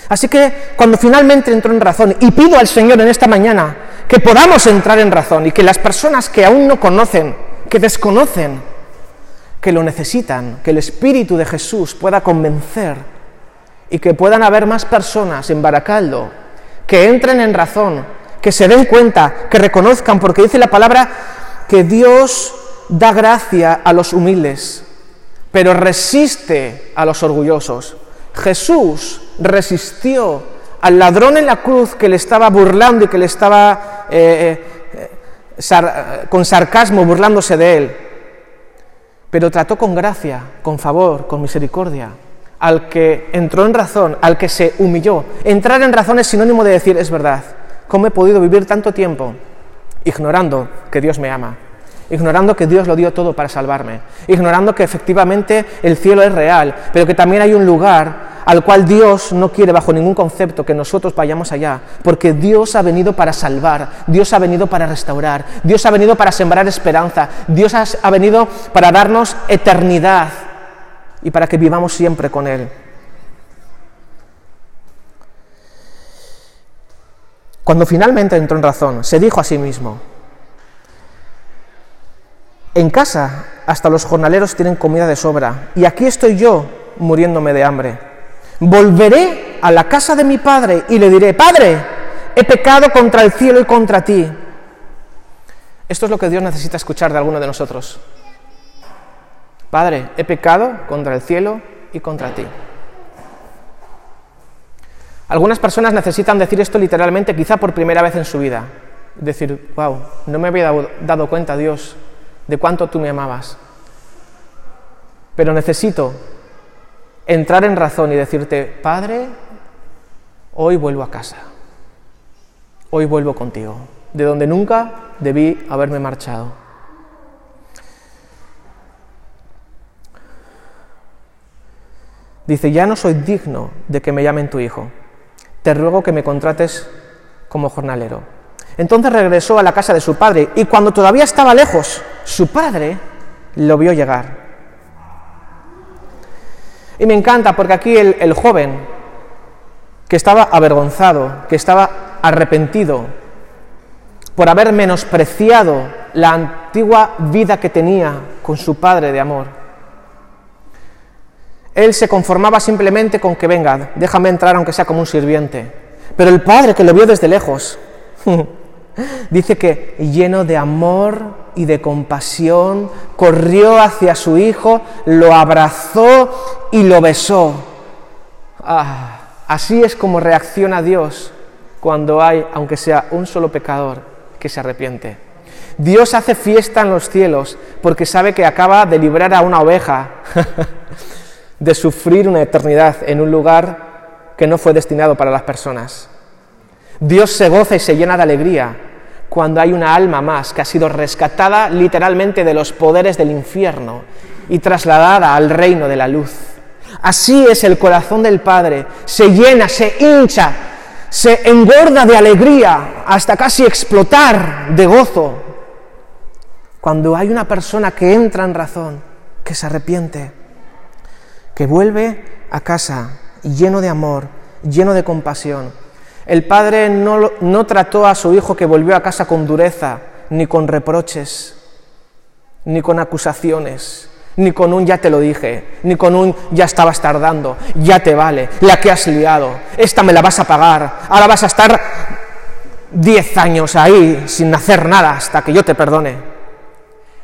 [0.09, 3.75] Así que cuando finalmente entro en razón y pido al Señor en esta mañana
[4.07, 7.35] que podamos entrar en razón y que las personas que aún no conocen,
[7.69, 8.61] que desconocen,
[9.59, 13.16] que lo necesitan, que el Espíritu de Jesús pueda convencer
[13.89, 16.29] y que puedan haber más personas en Baracaldo
[16.85, 18.05] que entren en razón,
[18.41, 21.09] que se den cuenta, que reconozcan, porque dice la palabra
[21.67, 22.55] que Dios
[22.87, 24.85] da gracia a los humildes,
[25.51, 27.97] pero resiste a los orgullosos.
[28.33, 30.43] Jesús resistió
[30.79, 34.63] al ladrón en la cruz que le estaba burlando y que le estaba eh,
[34.93, 37.97] eh, con sarcasmo burlándose de él,
[39.29, 42.11] pero trató con gracia, con favor, con misericordia
[42.59, 45.23] al que entró en razón, al que se humilló.
[45.43, 47.43] Entrar en razón es sinónimo de decir, es verdad,
[47.87, 49.33] ¿cómo he podido vivir tanto tiempo
[50.03, 51.57] ignorando que Dios me ama?
[52.09, 56.73] ignorando que Dios lo dio todo para salvarme, ignorando que efectivamente el cielo es real,
[56.93, 60.73] pero que también hay un lugar al cual Dios no quiere bajo ningún concepto que
[60.73, 65.85] nosotros vayamos allá, porque Dios ha venido para salvar, Dios ha venido para restaurar, Dios
[65.85, 70.29] ha venido para sembrar esperanza, Dios ha venido para darnos eternidad
[71.21, 72.69] y para que vivamos siempre con Él.
[77.63, 79.99] Cuando finalmente entró en razón, se dijo a sí mismo,
[82.73, 86.65] en casa hasta los jornaleros tienen comida de sobra y aquí estoy yo
[86.97, 87.99] muriéndome de hambre.
[88.59, 91.77] Volveré a la casa de mi padre y le diré, Padre,
[92.35, 94.31] he pecado contra el cielo y contra ti.
[95.89, 97.99] Esto es lo que Dios necesita escuchar de alguno de nosotros.
[99.69, 101.61] Padre, he pecado contra el cielo
[101.93, 102.45] y contra ti.
[105.29, 108.65] Algunas personas necesitan decir esto literalmente, quizá por primera vez en su vida.
[109.15, 111.97] Decir, wow, no me había dado cuenta, Dios,
[112.47, 113.57] de cuánto tú me amabas.
[115.35, 116.13] Pero necesito
[117.25, 119.27] entrar en razón y decirte, Padre,
[120.53, 121.37] hoy vuelvo a casa.
[122.89, 123.75] Hoy vuelvo contigo,
[124.13, 126.66] de donde nunca debí haberme marchado.
[132.47, 134.89] Dice, ya no soy digno de que me llamen tu hijo.
[135.61, 136.89] Te ruego que me contrates
[137.49, 138.21] como jornalero.
[138.77, 142.97] Entonces regresó a la casa de su padre y cuando todavía estaba lejos, su padre
[143.55, 144.47] lo vio llegar.
[146.99, 148.79] Y me encanta porque aquí el, joven
[150.07, 153.05] que estaba avergonzado, que estaba arrepentido
[154.35, 159.47] por haber menospreciado la antigua vida que tenía con su padre de amor,
[161.77, 165.71] él se conformaba simplemente con que venga, déjame entrar aunque sea como un sirviente.
[166.15, 167.77] Pero el padre que lo vio desde lejos,
[169.29, 171.21] Dice que lleno de amor
[171.55, 177.53] y de compasión, corrió hacia su hijo, lo abrazó y lo besó.
[178.63, 181.31] Ah, así es como reacciona Dios
[181.79, 184.01] cuando hay, aunque sea un solo pecador,
[184.39, 185.17] que se arrepiente.
[185.77, 190.09] Dios hace fiesta en los cielos porque sabe que acaba de librar a una oveja
[191.59, 196.09] de sufrir una eternidad en un lugar que no fue destinado para las personas.
[196.99, 198.75] Dios se goza y se llena de alegría
[199.29, 204.03] cuando hay una alma más que ha sido rescatada literalmente de los poderes del infierno
[204.49, 206.31] y trasladada al reino de la luz.
[207.01, 210.51] Así es el corazón del Padre, se llena, se hincha,
[211.09, 215.43] se engorda de alegría hasta casi explotar de gozo
[216.79, 219.03] cuando hay una persona que entra en razón,
[219.43, 220.31] que se arrepiente,
[221.57, 224.27] que vuelve a casa lleno de amor,
[224.61, 225.71] lleno de compasión.
[226.27, 229.97] El padre no, no trató a su hijo que volvió a casa con dureza,
[230.29, 231.55] ni con reproches,
[232.65, 237.01] ni con acusaciones, ni con un ya te lo dije, ni con un ya estabas
[237.01, 241.25] tardando, ya te vale, la que has liado, esta me la vas a pagar, ahora
[241.25, 241.81] vas a estar
[242.91, 246.37] diez años ahí sin hacer nada hasta que yo te perdone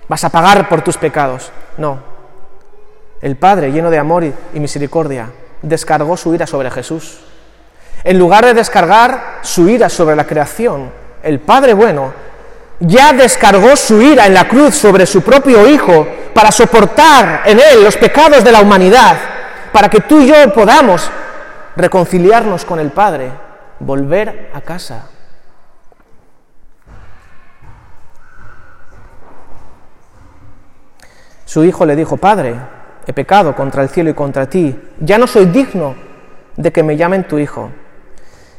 [0.08, 1.52] vas a pagar por tus pecados.
[1.78, 2.13] No.
[3.24, 5.30] El Padre, lleno de amor y misericordia,
[5.62, 7.22] descargó su ira sobre Jesús.
[8.04, 10.92] En lugar de descargar su ira sobre la creación,
[11.24, 12.12] el Padre bueno
[12.82, 17.82] ya descargó su ira en la cruz sobre su propio Hijo para soportar en Él
[17.82, 19.16] los pecados de la humanidad,
[19.72, 21.10] para que tú y yo podamos
[21.78, 23.32] reconciliarnos con el Padre,
[23.80, 25.08] volver a casa.
[31.46, 32.56] Su hijo le dijo, Padre,
[33.06, 35.96] he pecado contra el cielo y contra ti, ya no soy digno
[36.56, 37.70] de que me llamen tu hijo.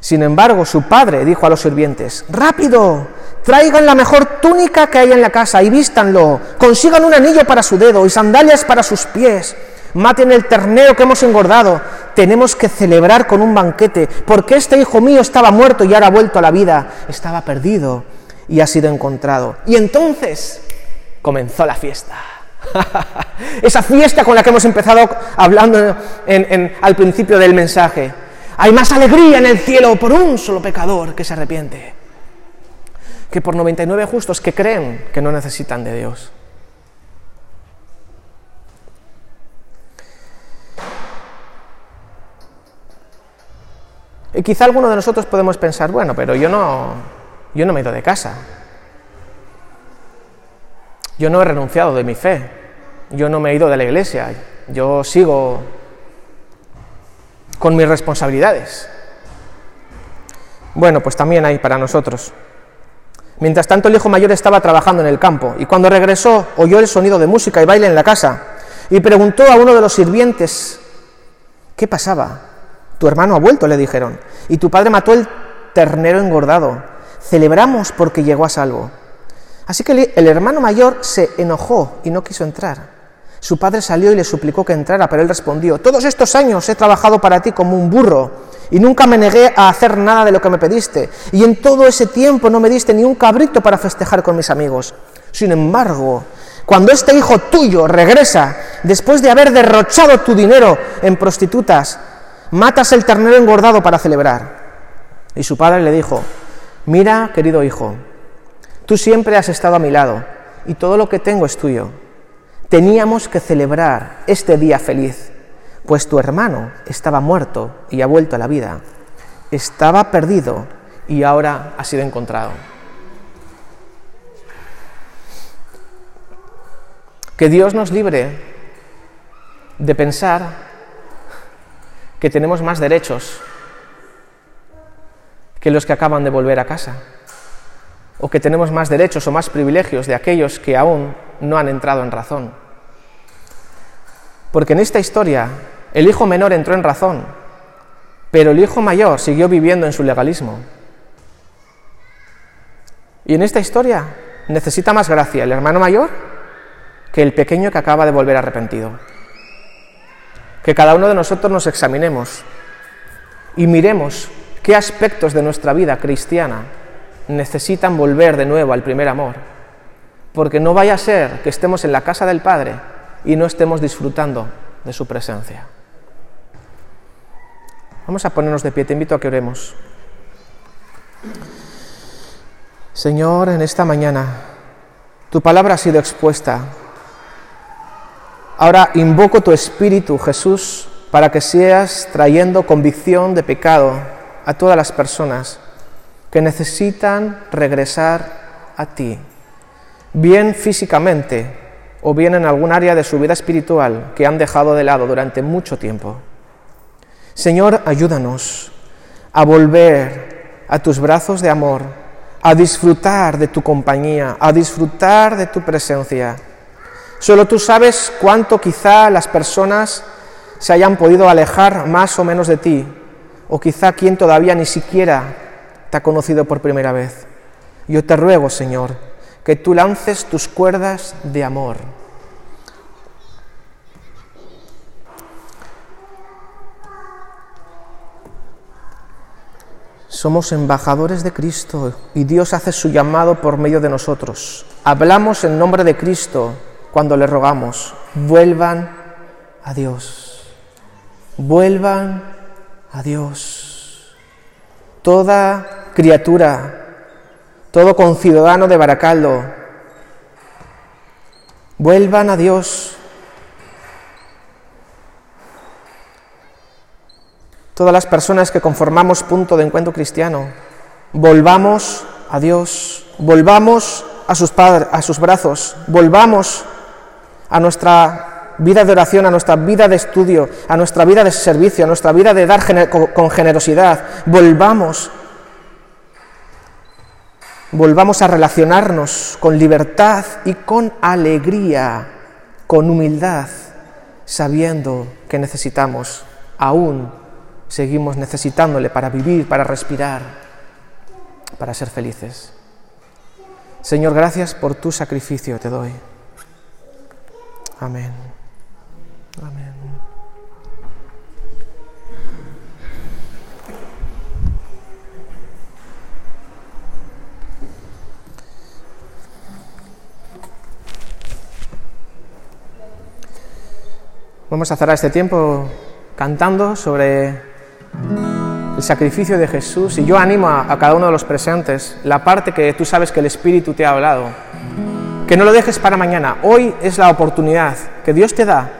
[0.01, 3.07] Sin embargo, su padre dijo a los sirvientes, rápido,
[3.43, 7.63] traigan la mejor túnica que hay en la casa y vístanlo, consigan un anillo para
[7.63, 9.57] su dedo y sandalias para sus pies,
[9.95, 11.81] maten el ternero que hemos engordado,
[12.15, 16.11] tenemos que celebrar con un banquete, porque este hijo mío estaba muerto y ahora ha
[16.11, 18.05] vuelto a la vida, estaba perdido
[18.47, 19.57] y ha sido encontrado.
[19.65, 20.61] Y entonces
[21.23, 22.34] comenzó la fiesta.
[23.63, 25.97] Esa fiesta con la que hemos empezado hablando
[26.81, 28.13] al principio del mensaje.
[28.57, 31.95] Hay más alegría en el cielo por un solo pecador que se arrepiente
[33.35, 36.31] que por 99 justos que creen que no necesitan de Dios.
[44.35, 46.95] Y quizá alguno de nosotros podemos pensar, bueno, pero yo no,
[47.55, 48.35] yo no me he ido de casa.
[51.19, 52.51] Yo no he renunciado de mi fe,
[53.11, 54.35] yo no me he ido de la iglesia,
[54.69, 55.63] yo sigo
[57.59, 58.89] con mis responsabilidades.
[60.75, 62.33] Bueno, pues también hay para nosotros.
[63.39, 66.89] Mientras tanto, el hijo mayor estaba trabajando en el campo y cuando regresó oyó el
[66.89, 68.43] sonido de música y baile en la casa
[68.91, 70.81] y preguntó a uno de los sirvientes,
[71.77, 72.41] ¿qué pasaba?
[72.99, 75.29] Tu hermano ha vuelto, le dijeron, y tu padre mató el
[75.73, 76.83] ternero engordado.
[77.21, 78.91] Celebramos porque llegó a salvo.
[79.67, 82.95] Así que el hermano mayor se enojó y no quiso entrar.
[83.41, 86.75] Su padre salió y le suplicó que entrara, pero él respondió, todos estos años he
[86.75, 88.31] trabajado para ti como un burro
[88.71, 91.87] y nunca me negué a hacer nada de lo que me pediste, y en todo
[91.87, 94.95] ese tiempo no me diste ni un cabrito para festejar con mis amigos.
[95.31, 96.25] Sin embargo,
[96.65, 101.99] cuando este hijo tuyo regresa, después de haber derrochado tu dinero en prostitutas,
[102.51, 104.65] matas el ternero engordado para celebrar.
[105.35, 106.23] Y su padre le dijo,
[106.87, 107.95] mira, querido hijo,
[108.87, 110.25] Tú siempre has estado a mi lado
[110.67, 111.91] y todo lo que tengo es tuyo.
[112.69, 115.33] Teníamos que celebrar este día feliz,
[115.87, 118.81] pues tu hermano estaba muerto y ha vuelto a la vida.
[119.51, 120.67] Estaba perdido
[121.09, 122.51] y ahora ha sido encontrado.
[127.39, 128.39] Que Dios nos libre
[129.79, 130.75] de pensar
[132.21, 133.41] que tenemos más derechos
[135.59, 136.97] que los que acaban de volver a casa
[138.19, 142.03] o que tenemos más derechos o más privilegios de aquellos que aún no han entrado
[142.03, 142.53] en razón.
[144.53, 145.49] Porque en esta historia
[145.93, 147.25] el hijo menor entró en razón,
[148.31, 150.61] pero el hijo mayor siguió viviendo en su legalismo.
[153.25, 154.05] Y en esta historia
[154.49, 156.11] necesita más gracia el hermano mayor
[157.13, 158.99] que el pequeño que acaba de volver arrepentido.
[160.63, 162.43] Que cada uno de nosotros nos examinemos
[163.57, 164.29] y miremos
[164.63, 166.63] qué aspectos de nuestra vida cristiana
[167.29, 169.37] necesitan volver de nuevo al primer amor,
[170.33, 172.75] porque no vaya a ser que estemos en la casa del Padre
[173.25, 174.49] y no estemos disfrutando
[174.85, 175.67] de su presencia.
[178.07, 179.75] Vamos a ponernos de pie, te invito a que oremos.
[182.93, 184.27] Señor, en esta mañana
[185.31, 186.61] tu palabra ha sido expuesta.
[188.59, 193.95] Ahora invoco tu Espíritu, Jesús, para que seas trayendo convicción de pecado
[194.45, 195.59] a todas las personas
[196.35, 199.17] que necesitan regresar a ti,
[200.13, 201.47] bien físicamente
[202.03, 205.43] o bien en algún área de su vida espiritual que han dejado de lado durante
[205.43, 206.17] mucho tiempo.
[207.35, 208.73] Señor, ayúdanos
[209.33, 211.83] a volver a tus brazos de amor,
[212.43, 216.35] a disfrutar de tu compañía, a disfrutar de tu presencia.
[217.21, 220.03] Solo tú sabes cuánto quizá las personas
[220.59, 222.85] se hayan podido alejar más o menos de ti,
[223.49, 225.45] o quizá quien todavía ni siquiera
[226.03, 227.27] conocido por primera vez.
[227.89, 228.97] Yo te ruego, Señor,
[229.45, 231.77] que tú lances tus cuerdas de amor.
[240.09, 244.65] Somos embajadores de Cristo y Dios hace su llamado por medio de nosotros.
[244.85, 246.55] Hablamos en nombre de Cristo
[246.93, 248.89] cuando le rogamos, vuelvan
[249.65, 250.41] a Dios,
[251.37, 252.23] vuelvan
[252.93, 254.15] a Dios.
[255.03, 256.85] Toda criatura
[257.75, 259.43] todo conciudadano de Baracaldo,
[261.77, 262.95] vuelvan a Dios.
[267.75, 270.51] Todas las personas que conformamos punto de encuentro cristiano,
[271.13, 276.65] volvamos a Dios, volvamos a sus, padres, a sus brazos, volvamos
[277.51, 281.85] a nuestra vida de oración, a nuestra vida de estudio, a nuestra vida de servicio,
[281.85, 282.63] a nuestra vida de dar
[283.13, 285.11] con generosidad, volvamos
[287.75, 292.07] volvamos a relacionarnos con libertad y con alegría,
[292.67, 293.49] con humildad,
[294.25, 296.25] sabiendo que necesitamos,
[296.57, 297.11] aún
[297.69, 300.23] seguimos necesitándole para vivir, para respirar,
[301.59, 302.53] para ser felices.
[303.83, 305.93] Señor, gracias por tu sacrificio te doy.
[307.81, 308.13] Amén.
[309.43, 309.74] Amén.
[324.55, 325.69] Vamos a cerrar este tiempo
[326.15, 327.31] cantando sobre
[328.77, 332.53] el sacrificio de Jesús y yo animo a, cada uno de los presentes la parte
[332.53, 334.29] que tú sabes que el Espíritu te ha hablado.
[335.27, 336.37] Que no lo dejes para mañana.
[336.45, 337.75] Hoy es la oportunidad
[338.05, 338.71] que Dios te da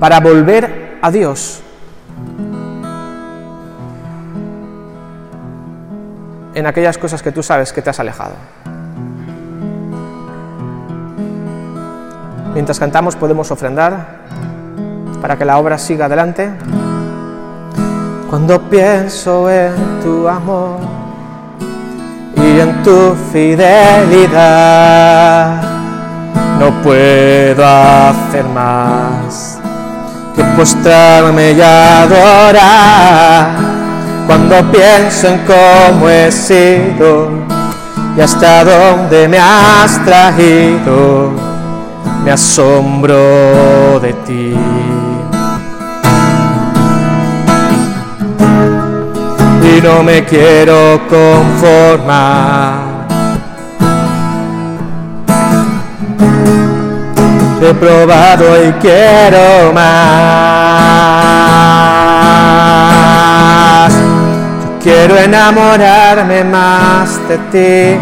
[0.00, 1.60] para volver a Dios.
[6.54, 8.32] en aquellas cosas que tú sabes que te has alejado.
[12.54, 14.23] Mientras cantamos podemos ofrendar
[15.24, 16.50] para que la obra siga adelante.
[18.28, 19.72] Cuando pienso en
[20.02, 20.80] tu amor
[22.36, 23.62] y en tu fidelidad,
[26.60, 29.58] no puedo hacer más
[30.36, 33.48] que postrarme y adorar.
[34.26, 37.30] Cuando pienso en cómo he sido
[38.14, 41.32] y hasta dónde me has traído,
[42.22, 44.54] me asombro de ti.
[49.76, 52.94] Y no me quiero conformar.
[57.60, 60.44] He probado y quiero más.
[64.82, 67.98] quiero enamorarme más de ti.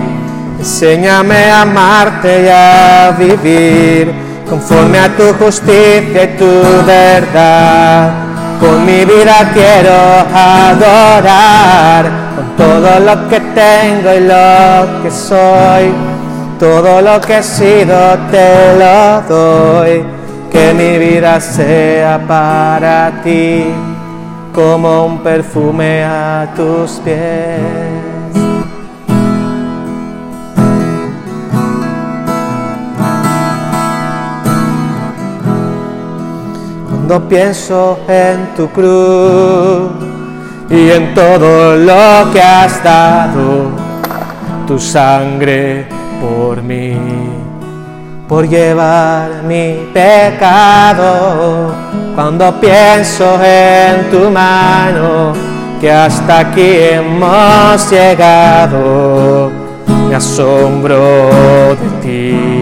[0.59, 4.12] Enséñame a amarte y a vivir
[4.49, 8.32] conforme a tu justicia y tu verdad
[8.63, 9.99] con mi vida quiero
[10.33, 12.05] adorar,
[12.37, 15.93] con todo lo que tengo y lo que soy,
[16.61, 17.97] todo lo que he sido
[18.31, 20.05] te lo doy.
[20.53, 23.65] Que mi vida sea para ti
[24.55, 28.02] como un perfume a tus pies.
[37.05, 39.91] Cuando pienso en tu cruz
[40.71, 43.73] y en todo lo que has dado,
[44.69, 45.89] tu sangre
[46.21, 46.97] por mí,
[48.29, 51.75] por llevar mi pecado.
[52.15, 55.33] Cuando pienso en tu mano,
[55.81, 59.51] que hasta aquí hemos llegado,
[60.09, 61.31] me asombro
[61.81, 62.62] de ti.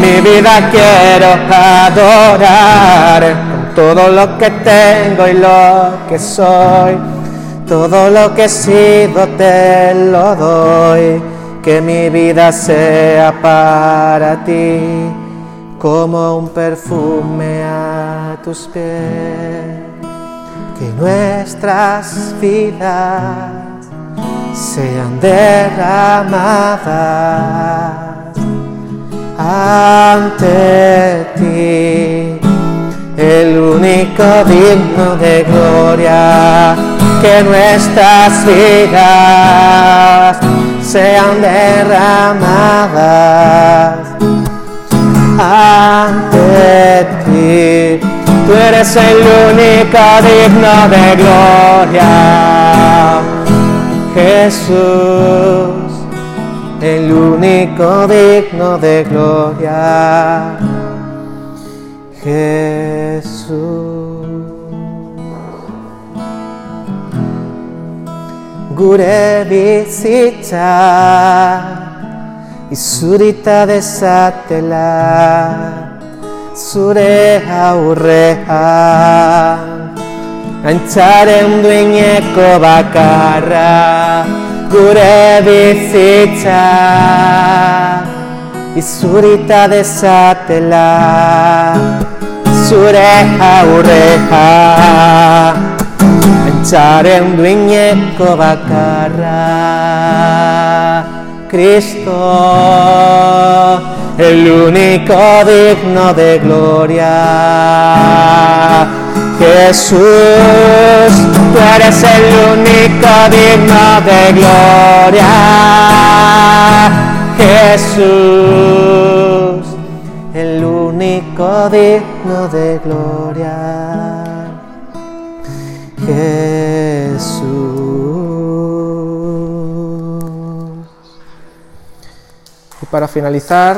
[0.00, 6.96] Mi vida quiero adorar con todo lo que tengo y lo que soy.
[7.66, 11.22] Todo lo que he sido te lo doy,
[11.62, 15.10] que mi vida sea para ti
[15.78, 19.82] como un perfume a tus pies.
[20.78, 23.86] Que nuestras vidas
[24.54, 26.38] sean derramadas
[29.38, 32.38] ante ti,
[33.16, 36.76] el único digno de gloria.
[37.22, 40.38] Que nuestras vidas
[40.82, 42.38] sean derramadas
[45.38, 48.00] ante ti.
[48.46, 49.18] Tú eres el
[49.50, 52.10] único digno de gloria,
[54.14, 55.87] Jesús,
[56.80, 60.56] el único digno de gloria,
[62.22, 63.98] Jesús.
[68.78, 70.70] Gure bizitza
[72.70, 74.94] Izurita dezatela
[76.54, 78.46] zure aurrean
[80.62, 86.64] Gantzaren duineko bakarra gure bizitza
[88.76, 90.88] Izurita dezatela
[92.68, 93.10] zure
[93.50, 94.28] aurrean
[96.44, 99.38] Gantzaren duineko bakarra
[101.48, 102.20] Cristo,
[104.18, 107.06] el único digno de gloria.
[109.38, 112.24] Jesús, tú eres el
[112.58, 115.30] único digno de gloria.
[117.38, 118.02] Jesús,
[120.34, 123.54] el único digno de gloria.
[126.04, 127.68] Jesús.
[132.90, 133.76] para finalizar,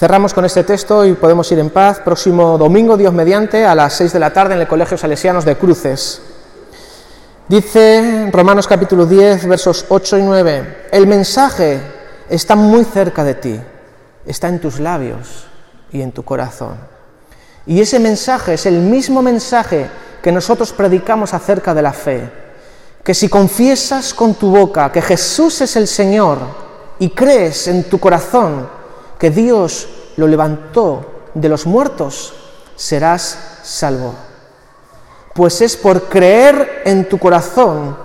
[0.00, 1.98] cerramos con este texto y podemos ir en paz.
[1.98, 5.58] Próximo domingo, Dios mediante, a las 6 de la tarde en el Colegio Salesianos de
[5.58, 6.22] Cruces.
[7.46, 11.82] Dice Romanos capítulo 10, versos 8 y 9, el mensaje
[12.30, 13.60] está muy cerca de ti,
[14.24, 15.44] está en tus labios
[15.92, 16.78] y en tu corazón.
[17.66, 19.86] Y ese mensaje es el mismo mensaje
[20.22, 22.26] que nosotros predicamos acerca de la fe.
[23.04, 26.38] Que si confiesas con tu boca que Jesús es el Señor
[26.98, 28.79] y crees en tu corazón
[29.20, 32.32] que Dios lo levantó de los muertos,
[32.74, 34.14] serás salvo.
[35.34, 37.96] Pues es por creer en tu corazón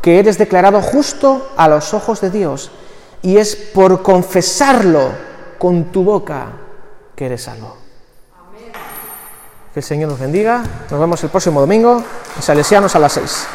[0.00, 2.70] que eres declarado justo a los ojos de Dios
[3.20, 5.10] y es por confesarlo
[5.58, 6.46] con tu boca
[7.14, 7.76] que eres salvo.
[9.74, 10.62] Que el Señor nos bendiga.
[10.90, 12.02] Nos vemos el próximo domingo
[12.36, 13.46] en Salesianos a las 6.